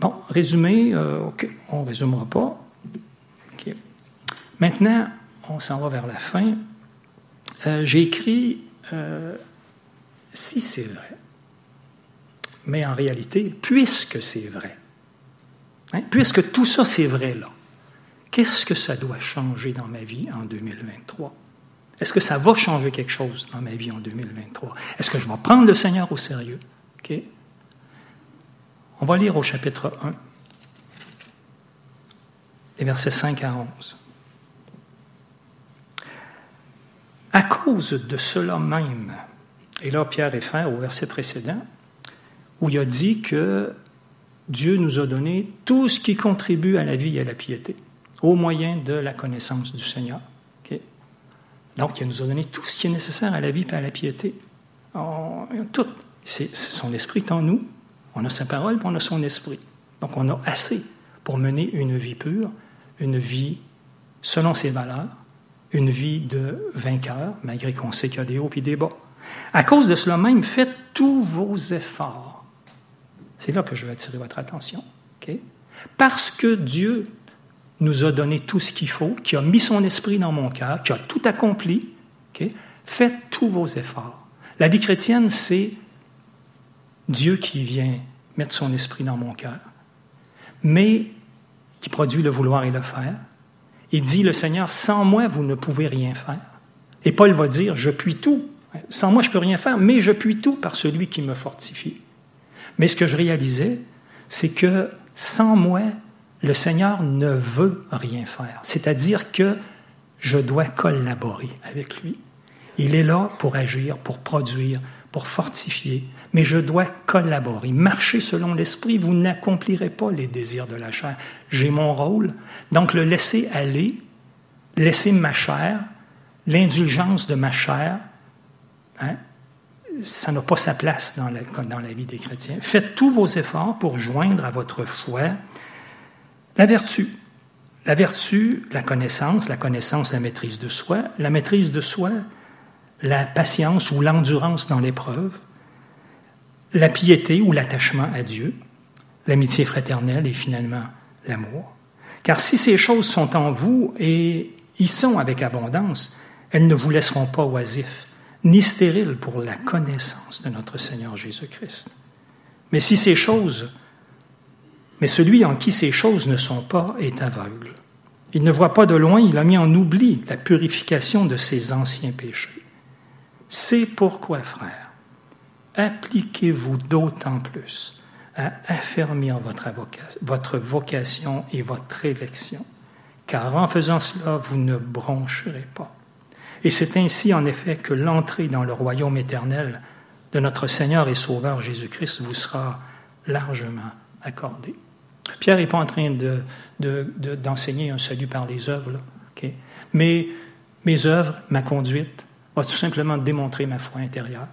Bon, 0.00 0.14
résumé, 0.28 0.94
euh, 0.94 1.20
on 1.68 1.82
ne 1.82 1.86
résumera 1.86 2.26
pas. 2.26 2.58
Maintenant, 4.58 5.08
on 5.48 5.58
s'en 5.58 5.80
va 5.80 5.88
vers 5.88 6.06
la 6.06 6.16
fin. 6.16 6.54
Euh, 7.66 7.84
j'ai 7.84 8.02
écrit 8.02 8.62
euh, 8.92 9.36
si 10.32 10.60
c'est 10.60 10.84
vrai, 10.84 11.16
mais 12.66 12.84
en 12.84 12.94
réalité, 12.94 13.54
puisque 13.62 14.22
c'est 14.22 14.48
vrai, 14.48 14.76
hein, 15.92 16.02
puisque 16.10 16.52
tout 16.52 16.64
ça 16.64 16.84
c'est 16.84 17.06
vrai 17.06 17.34
là, 17.34 17.50
qu'est-ce 18.30 18.64
que 18.64 18.74
ça 18.74 18.96
doit 18.96 19.20
changer 19.20 19.72
dans 19.72 19.86
ma 19.86 20.02
vie 20.02 20.28
en 20.32 20.44
2023? 20.44 21.34
Est-ce 22.00 22.12
que 22.12 22.20
ça 22.20 22.38
va 22.38 22.54
changer 22.54 22.90
quelque 22.90 23.10
chose 23.10 23.48
dans 23.52 23.60
ma 23.60 23.72
vie 23.72 23.92
en 23.92 23.98
2023? 23.98 24.74
Est-ce 24.98 25.10
que 25.10 25.18
je 25.18 25.28
vais 25.28 25.34
prendre 25.42 25.66
le 25.66 25.74
Seigneur 25.74 26.10
au 26.10 26.16
sérieux? 26.16 26.58
On 29.00 29.06
va 29.06 29.16
lire 29.16 29.36
au 29.36 29.42
chapitre 29.42 29.92
1, 30.02 30.12
les 32.78 32.84
versets 32.84 33.10
5 33.10 33.42
à 33.42 33.54
11. 33.78 33.96
À 37.32 37.42
cause 37.42 37.92
de 38.06 38.16
cela 38.16 38.58
même, 38.58 39.12
et 39.82 39.90
là 39.90 40.04
Pierre 40.04 40.32
réfère 40.32 40.72
au 40.72 40.76
verset 40.78 41.06
précédent, 41.06 41.64
où 42.60 42.68
il 42.68 42.78
a 42.78 42.84
dit 42.84 43.22
que 43.22 43.72
Dieu 44.48 44.76
nous 44.76 44.98
a 44.98 45.06
donné 45.06 45.50
tout 45.64 45.88
ce 45.88 45.98
qui 45.98 46.16
contribue 46.16 46.76
à 46.76 46.84
la 46.84 46.96
vie 46.96 47.16
et 47.16 47.20
à 47.20 47.24
la 47.24 47.34
piété, 47.34 47.76
au 48.20 48.34
moyen 48.34 48.76
de 48.76 48.92
la 48.92 49.14
connaissance 49.14 49.74
du 49.74 49.84
Seigneur. 49.84 50.20
Donc, 51.76 52.00
il 52.00 52.06
nous 52.06 52.22
a 52.22 52.26
donné 52.26 52.44
tout 52.44 52.64
ce 52.64 52.78
qui 52.78 52.86
est 52.86 52.90
nécessaire 52.90 53.34
à 53.34 53.40
la 53.40 53.50
vie 53.50 53.66
et 53.68 53.74
à 53.74 53.80
la 53.80 53.90
piété. 53.90 54.34
tout. 55.72 55.86
C'est, 56.24 56.54
son 56.54 56.92
esprit 56.92 57.24
en 57.30 57.42
nous. 57.42 57.66
On 58.14 58.24
a 58.24 58.28
sa 58.28 58.44
parole, 58.44 58.78
puis 58.78 58.86
on 58.86 58.94
a 58.94 59.00
son 59.00 59.22
esprit. 59.22 59.60
Donc, 60.00 60.16
on 60.16 60.28
a 60.28 60.40
assez 60.44 60.82
pour 61.24 61.38
mener 61.38 61.70
une 61.72 61.96
vie 61.96 62.14
pure, 62.14 62.50
une 62.98 63.18
vie 63.18 63.58
selon 64.22 64.54
ses 64.54 64.70
valeurs, 64.70 65.08
une 65.72 65.90
vie 65.90 66.20
de 66.20 66.70
vainqueur, 66.74 67.34
malgré 67.42 67.72
qu'on 67.72 67.92
sait 67.92 68.08
qu'il 68.08 68.18
y 68.18 68.22
a 68.22 68.24
des 68.24 68.38
hauts 68.38 68.50
et 68.54 68.60
des 68.60 68.76
bas. 68.76 68.90
À 69.52 69.64
cause 69.64 69.86
de 69.86 69.94
cela 69.94 70.16
même, 70.16 70.42
faites 70.42 70.74
tous 70.92 71.22
vos 71.22 71.56
efforts. 71.56 72.44
C'est 73.38 73.52
là 73.52 73.62
que 73.62 73.74
je 73.74 73.86
veux 73.86 73.92
attirer 73.92 74.18
votre 74.18 74.38
attention. 74.38 74.82
Parce 75.96 76.30
que 76.30 76.54
Dieu 76.54 77.06
nous 77.80 78.04
a 78.04 78.12
donné 78.12 78.40
tout 78.40 78.60
ce 78.60 78.72
qu'il 78.72 78.90
faut, 78.90 79.16
qui 79.22 79.36
a 79.36 79.42
mis 79.42 79.60
son 79.60 79.82
esprit 79.84 80.18
dans 80.18 80.32
mon 80.32 80.50
cœur, 80.50 80.82
qui 80.82 80.92
a 80.92 80.98
tout 80.98 81.22
accompli. 81.24 81.88
Faites 82.84 83.30
tous 83.30 83.48
vos 83.48 83.66
efforts. 83.66 84.26
La 84.58 84.68
vie 84.68 84.80
chrétienne, 84.80 85.30
c'est 85.30 85.70
Dieu 87.08 87.36
qui 87.36 87.62
vient 87.62 87.98
mettre 88.36 88.54
son 88.54 88.72
esprit 88.72 89.04
dans 89.04 89.16
mon 89.16 89.32
cœur, 89.32 89.58
mais 90.62 91.06
qui 91.80 91.88
produit 91.88 92.22
le 92.22 92.30
vouloir 92.30 92.64
et 92.64 92.70
le 92.70 92.80
faire. 92.80 93.14
Il 93.92 94.02
dit, 94.02 94.22
le 94.22 94.32
Seigneur, 94.32 94.70
sans 94.70 95.04
moi, 95.04 95.28
vous 95.28 95.42
ne 95.42 95.54
pouvez 95.54 95.86
rien 95.86 96.14
faire. 96.14 96.40
Et 97.04 97.12
Paul 97.12 97.32
va 97.32 97.48
dire, 97.48 97.76
je 97.76 97.90
puis 97.90 98.16
tout. 98.16 98.48
Sans 98.88 99.12
moi, 99.12 99.22
je 99.22 99.30
peux 99.30 99.38
rien 99.38 99.56
faire, 99.56 99.78
mais 99.78 100.00
je 100.00 100.12
puis 100.12 100.40
tout 100.40 100.56
par 100.56 100.76
celui 100.76 101.08
qui 101.08 101.22
me 101.22 101.34
fortifie. 101.34 102.00
Mais 102.78 102.88
ce 102.88 102.96
que 102.96 103.06
je 103.06 103.16
réalisais, 103.16 103.80
c'est 104.28 104.50
que 104.50 104.90
sans 105.14 105.56
moi, 105.56 105.82
le 106.42 106.54
Seigneur 106.54 107.02
ne 107.02 107.28
veut 107.28 107.84
rien 107.90 108.24
faire. 108.26 108.60
C'est-à-dire 108.62 109.32
que 109.32 109.58
je 110.18 110.38
dois 110.38 110.64
collaborer 110.64 111.50
avec 111.64 112.02
lui. 112.02 112.18
Il 112.78 112.94
est 112.94 113.02
là 113.02 113.28
pour 113.38 113.56
agir, 113.56 113.98
pour 113.98 114.18
produire, 114.18 114.80
pour 115.12 115.26
fortifier, 115.26 116.04
mais 116.32 116.44
je 116.44 116.58
dois 116.58 116.84
collaborer, 116.84 117.72
marcher 117.72 118.20
selon 118.20 118.54
l'esprit. 118.54 118.96
Vous 118.96 119.14
n'accomplirez 119.14 119.90
pas 119.90 120.10
les 120.10 120.28
désirs 120.28 120.66
de 120.66 120.76
la 120.76 120.90
chair. 120.90 121.16
J'ai 121.50 121.70
mon 121.70 121.94
rôle, 121.94 122.28
donc 122.70 122.94
le 122.94 123.04
laisser 123.04 123.48
aller, 123.52 123.96
laisser 124.76 125.12
ma 125.12 125.32
chair, 125.32 125.80
l'indulgence 126.46 127.26
de 127.26 127.34
ma 127.34 127.50
chair, 127.50 127.98
hein, 129.00 129.16
ça 130.02 130.32
n'a 130.32 130.40
pas 130.40 130.56
sa 130.56 130.74
place 130.74 131.14
dans 131.16 131.28
la, 131.28 131.40
dans 131.64 131.80
la 131.80 131.92
vie 131.92 132.06
des 132.06 132.18
chrétiens. 132.18 132.56
Faites 132.60 132.94
tous 132.94 133.10
vos 133.10 133.26
efforts 133.26 133.78
pour 133.78 133.98
joindre 133.98 134.44
à 134.44 134.50
votre 134.50 134.84
foi 134.84 135.32
la 136.60 136.66
vertu. 136.66 137.08
La 137.86 137.94
vertu, 137.94 138.66
la 138.70 138.82
connaissance, 138.82 139.48
la 139.48 139.56
connaissance, 139.56 140.12
la 140.12 140.20
maîtrise 140.20 140.58
de 140.58 140.68
soi, 140.68 141.04
la 141.18 141.30
maîtrise 141.30 141.72
de 141.72 141.80
soi, 141.80 142.10
la 143.00 143.24
patience 143.24 143.90
ou 143.90 144.02
l'endurance 144.02 144.68
dans 144.68 144.78
l'épreuve, 144.78 145.40
la 146.74 146.90
piété 146.90 147.40
ou 147.40 147.52
l'attachement 147.52 148.10
à 148.12 148.22
Dieu, 148.22 148.52
l'amitié 149.26 149.64
fraternelle 149.64 150.26
et 150.26 150.34
finalement 150.34 150.82
l'amour. 151.26 151.74
Car 152.24 152.38
si 152.38 152.58
ces 152.58 152.76
choses 152.76 153.08
sont 153.08 153.36
en 153.36 153.52
vous 153.52 153.94
et 153.98 154.54
y 154.78 154.86
sont 154.86 155.18
avec 155.18 155.40
abondance, 155.40 156.18
elles 156.50 156.66
ne 156.66 156.74
vous 156.74 156.90
laisseront 156.90 157.24
pas 157.24 157.46
oisifs, 157.46 158.04
ni 158.44 158.60
stériles 158.60 159.16
pour 159.16 159.40
la 159.40 159.56
connaissance 159.56 160.42
de 160.42 160.50
notre 160.50 160.76
Seigneur 160.76 161.16
Jésus-Christ. 161.16 161.96
Mais 162.70 162.80
si 162.80 162.98
ces 162.98 163.16
choses, 163.16 163.72
mais 165.00 165.06
celui 165.06 165.44
en 165.44 165.56
qui 165.56 165.72
ces 165.72 165.92
choses 165.92 166.28
ne 166.28 166.36
sont 166.36 166.62
pas 166.62 166.94
est 166.98 167.22
aveugle. 167.22 167.74
Il 168.32 168.44
ne 168.44 168.52
voit 168.52 168.74
pas 168.74 168.86
de 168.86 168.94
loin, 168.94 169.20
il 169.20 169.38
a 169.38 169.44
mis 169.44 169.58
en 169.58 169.72
oubli 169.74 170.22
la 170.28 170.36
purification 170.36 171.24
de 171.24 171.36
ses 171.36 171.72
anciens 171.72 172.12
péchés. 172.12 172.62
C'est 173.48 173.86
pourquoi, 173.86 174.40
frères, 174.40 174.90
appliquez-vous 175.74 176.76
d'autant 176.76 177.40
plus 177.40 177.98
à 178.36 178.52
affermir 178.68 179.40
votre, 179.40 180.58
vocation 180.58 181.44
et 181.52 181.62
votre 181.62 182.04
élection, 182.04 182.64
car 183.26 183.56
en 183.56 183.66
faisant 183.66 183.98
cela, 183.98 184.36
vous 184.36 184.56
ne 184.56 184.76
broncherez 184.76 185.66
pas. 185.74 185.94
Et 186.62 186.70
c'est 186.70 186.96
ainsi, 186.96 187.34
en 187.34 187.44
effet, 187.46 187.76
que 187.76 187.94
l'entrée 187.94 188.48
dans 188.48 188.64
le 188.64 188.72
royaume 188.72 189.16
éternel 189.16 189.80
de 190.32 190.40
notre 190.40 190.68
Seigneur 190.68 191.08
et 191.08 191.14
Sauveur 191.16 191.60
Jésus-Christ 191.60 192.20
vous 192.20 192.34
sera 192.34 192.80
largement 193.26 193.90
accordée. 194.22 194.76
Pierre 195.38 195.56
n'est 195.56 195.66
pas 195.66 195.78
en 195.78 195.86
train 195.86 196.10
d'enseigner 196.78 197.88
de, 197.88 197.94
un 197.94 197.98
salut 197.98 198.26
par 198.26 198.46
les 198.46 198.68
œuvres, 198.68 199.00
mais 199.92 200.28
mes 200.84 201.06
œuvres, 201.06 201.40
ma 201.50 201.62
conduite, 201.62 202.24
va 202.54 202.64
tout 202.64 202.70
simplement 202.70 203.16
démontrer 203.16 203.66
ma 203.66 203.78
foi 203.78 204.00
intérieure. 204.00 204.46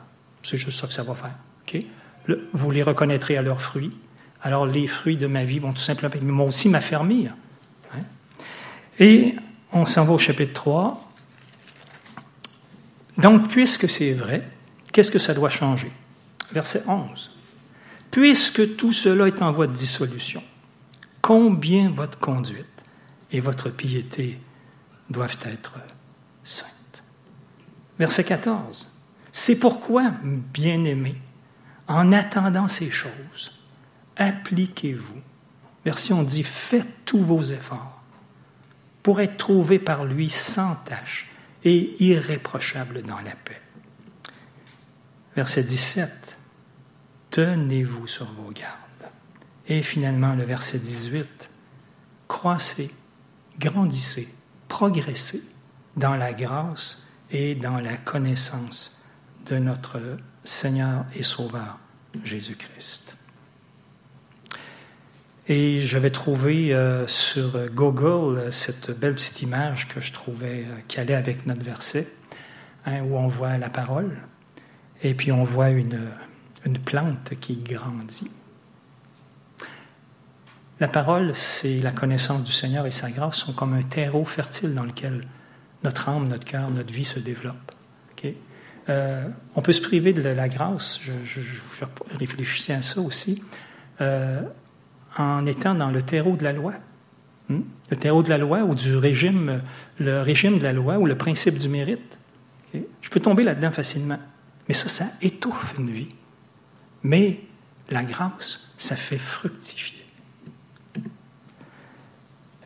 C'est 0.44 0.58
juste 0.58 0.80
ça 0.80 0.88
que 0.88 0.94
ça 0.94 1.04
va 1.04 1.16
faire. 1.16 1.84
vous 2.54 2.72
les 2.72 2.84
reconnaîtrez 2.84 3.38
à 3.38 3.42
leurs 3.42 3.62
fruits. 3.62 3.96
Alors 4.42 4.66
les 4.66 4.88
fruits 4.88 5.18
de 5.18 5.28
ma 5.28 5.44
vie 5.44 5.60
vont 5.60 5.74
tout 5.74 5.82
simplement, 5.82 6.14
moi 6.22 6.46
aussi, 6.46 6.70
m'affermir. 6.70 7.34
Hein? 7.94 8.02
Et 9.00 9.36
on 9.72 9.86
s'en 9.86 10.06
va 10.06 10.14
au 10.14 10.18
chapitre 10.18 10.54
3. 10.54 11.04
Donc, 13.18 13.50
puisque 13.50 13.90
c'est 13.90 14.14
vrai, 14.14 14.48
qu'est-ce 14.92 15.12
que 15.12 15.20
ça 15.20 15.34
doit 15.34 15.50
changer? 15.50 15.92
Verset 16.52 16.84
11. 16.88 17.32
Puisque 18.12 18.78
tout 18.78 18.94
cela 18.94 19.28
est 19.28 19.42
en 19.42 19.52
voie 19.52 19.68
de 19.68 19.74
dissolution, 19.74 20.44
combien 21.28 21.90
votre 21.90 22.18
conduite 22.20 22.66
et 23.34 23.42
votre 23.42 23.70
piété 23.70 24.40
doivent 25.10 25.40
être 25.42 25.74
saintes. 26.46 27.04
Verset 28.00 28.24
14. 28.24 28.90
C'est 29.34 29.60
pourquoi, 29.60 30.14
bien-aimés, 30.24 31.20
en 31.90 32.14
attendant 32.14 32.70
ces 32.70 32.90
choses, 32.90 33.60
appliquez-vous. 34.16 35.20
Version 35.84 36.24
dit, 36.24 36.44
faites 36.44 37.04
tous 37.04 37.22
vos 37.22 37.44
efforts 37.44 38.02
pour 39.04 39.20
être 39.20 39.36
trouvés 39.36 39.80
par 39.80 40.06
lui 40.06 40.30
sans 40.30 40.76
tache 40.86 41.30
et 41.66 42.02
irréprochable 42.02 43.02
dans 43.02 43.20
la 43.20 43.36
paix. 43.36 43.62
Verset 45.36 45.64
17. 45.64 46.38
Tenez-vous 47.32 48.08
sur 48.08 48.28
vos 48.28 48.52
gardes. 48.52 48.87
Et 49.68 49.82
finalement, 49.82 50.34
le 50.34 50.44
verset 50.44 50.80
18. 50.80 51.50
Croissez, 52.28 52.90
grandissez, 53.60 54.30
progressez 54.68 55.42
dans 55.96 56.16
la 56.16 56.34
grâce 56.34 57.06
et 57.32 57.56
dans 57.56 57.80
la 57.80 57.98
connaissance 57.98 59.02
de 59.46 59.58
notre 59.58 60.00
Seigneur 60.44 61.06
et 61.16 61.24
Sauveur 61.24 61.80
Jésus-Christ. 62.24 63.18
Et 65.50 65.82
j'avais 65.82 66.10
trouvé 66.10 66.74
euh, 66.74 67.08
sur 67.08 67.70
Google 67.70 68.52
cette 68.52 68.92
belle 68.92 69.16
petite 69.16 69.42
image 69.42 69.88
que 69.88 70.02
je 70.02 70.12
trouvais 70.12 70.66
euh, 70.66 70.76
qui 70.90 71.00
allait 71.00 71.14
avec 71.14 71.46
notre 71.46 71.64
verset, 71.64 72.08
hein, 72.86 73.02
où 73.04 73.18
on 73.18 73.28
voit 73.28 73.58
la 73.58 73.70
parole, 73.70 74.18
et 75.04 75.14
puis 75.14 75.32
on 75.32 75.44
voit 75.44 75.70
une 75.70 76.10
plante 76.84 77.34
qui 77.40 77.56
grandit. 77.56 78.32
La 80.80 80.88
parole, 80.88 81.34
c'est 81.34 81.80
la 81.80 81.92
connaissance 81.92 82.44
du 82.44 82.52
Seigneur 82.52 82.86
et 82.86 82.92
sa 82.92 83.10
grâce 83.10 83.38
sont 83.38 83.54
comme 83.54 83.74
un 83.74 83.82
terreau 83.82 84.26
fertile 84.26 84.76
dans 84.76 84.84
lequel 84.84 85.24
notre 85.84 86.10
âme, 86.10 86.28
notre 86.28 86.46
cœur, 86.46 86.70
notre 86.70 86.94
vie 86.94 87.06
se 87.06 87.20
développe. 87.20 87.72
on 88.88 89.62
peut 89.62 89.74
se 89.74 89.82
priver 89.82 90.14
de 90.14 90.22
la 90.22 90.48
grâce, 90.50 91.00
je, 91.02 91.14
réfléchissais 92.18 92.74
à 92.74 92.82
ça 92.84 93.02
aussi, 93.02 93.44
en 94.00 95.46
étant 95.46 95.74
dans 95.74 95.90
le 95.90 96.02
terreau 96.04 96.36
de 96.36 96.44
la 96.44 96.54
loi. 96.54 96.74
Hmm? 97.50 97.62
Le 97.90 97.98
terreau 97.98 98.22
de 98.24 98.30
la 98.30 98.38
loi 98.38 98.60
ou 98.60 98.76
du 98.76 98.96
régime, 98.96 99.62
le 100.00 100.22
régime 100.22 100.60
de 100.60 100.64
la 100.64 100.74
loi 100.74 101.00
ou 101.00 101.06
le 101.06 101.16
principe 101.16 101.58
du 101.58 101.70
mérite. 101.70 102.20
Je 103.02 103.10
peux 103.10 103.20
tomber 103.20 103.44
là-dedans 103.44 103.72
facilement. 103.72 104.20
Mais 104.68 104.74
ça, 104.74 104.90
ça 104.90 105.06
étouffe 105.22 105.76
une 105.80 105.90
vie. 105.90 106.10
Mais 107.04 107.40
la 107.90 108.04
grâce, 108.04 108.74
ça 108.78 108.96
fait 108.96 109.18
fructifier. 109.18 110.07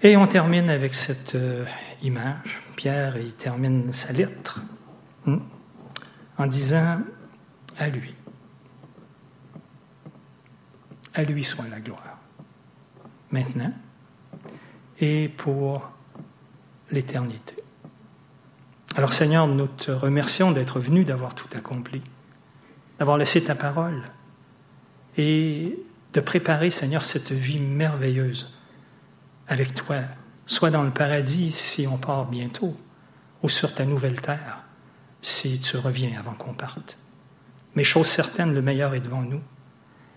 Et 0.04 0.18
on 0.18 0.26
termine 0.26 0.72
avec 0.72 0.96
cette 0.96 1.36
euh, 1.36 1.64
image. 2.02 2.60
Pierre, 2.76 3.18
il 3.18 3.36
termine 3.36 3.94
sa 3.94 4.12
lettre 4.12 4.62
hmm, 5.26 5.38
en 6.40 6.48
disant 6.48 7.02
à 7.78 7.88
lui, 7.88 8.16
à 11.14 11.24
lui 11.24 11.44
soit 11.44 11.68
la 11.70 11.80
gloire 11.80 12.18
maintenant 13.30 13.72
et 15.00 15.30
pour 15.30 15.88
l'éternité. 16.90 17.56
Alors 18.96 19.14
Seigneur, 19.14 19.48
nous 19.48 19.68
te 19.68 19.92
remercions 19.92 20.52
d'être 20.52 20.80
venu, 20.80 21.06
d'avoir 21.06 21.36
tout 21.36 21.48
accompli, 21.56 22.02
d'avoir 22.98 23.20
laissé 23.20 23.44
ta 23.44 23.54
parole 23.54 24.02
et 25.16 25.78
de 26.14 26.20
préparer, 26.20 26.72
Seigneur, 26.72 27.06
cette 27.06 27.32
vie 27.32 27.60
merveilleuse 27.60 28.52
avec 29.52 29.74
toi, 29.76 29.98
soit 30.46 30.72
dans 30.72 30.84
le 30.84 30.92
paradis 30.92 31.52
si 31.52 31.86
on 31.86 31.98
part 31.98 32.26
bientôt, 32.26 32.74
ou 33.44 33.50
sur 33.50 33.76
ta 33.76 33.84
nouvelle 33.84 34.22
terre 34.22 34.64
si 35.22 35.60
tu 35.60 35.76
reviens 35.76 36.18
avant 36.18 36.34
qu'on 36.34 36.54
parte. 36.54 36.98
Mais 37.76 37.84
chose 37.84 38.08
certaine, 38.08 38.54
le 38.54 38.62
meilleur 38.62 38.96
est 38.96 39.02
devant 39.02 39.22
nous. 39.22 39.42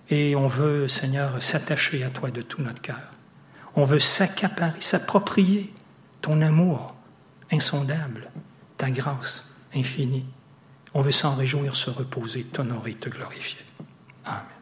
Et 0.08 0.36
on 0.36 0.46
veut, 0.46 0.86
Seigneur, 0.86 1.42
s'attacher 1.42 2.04
à 2.04 2.10
toi 2.10 2.30
de 2.30 2.42
tout 2.42 2.62
notre 2.62 2.80
cœur. 2.80 3.10
On 3.74 3.84
veut 3.84 3.98
s'accaparer, 3.98 4.80
s'approprier 4.80 5.74
ton 6.20 6.40
amour 6.40 6.94
insondable, 7.50 8.30
ta 8.78 8.90
grâce 8.92 9.50
infinie. 9.74 10.26
On 10.94 11.02
veut 11.02 11.12
s'en 11.12 11.34
réjouir, 11.34 11.74
se 11.74 11.90
reposer, 11.90 12.44
t'honorer, 12.44 12.94
te 12.94 13.08
glorifier. 13.08 13.58
Amen. 14.24 14.44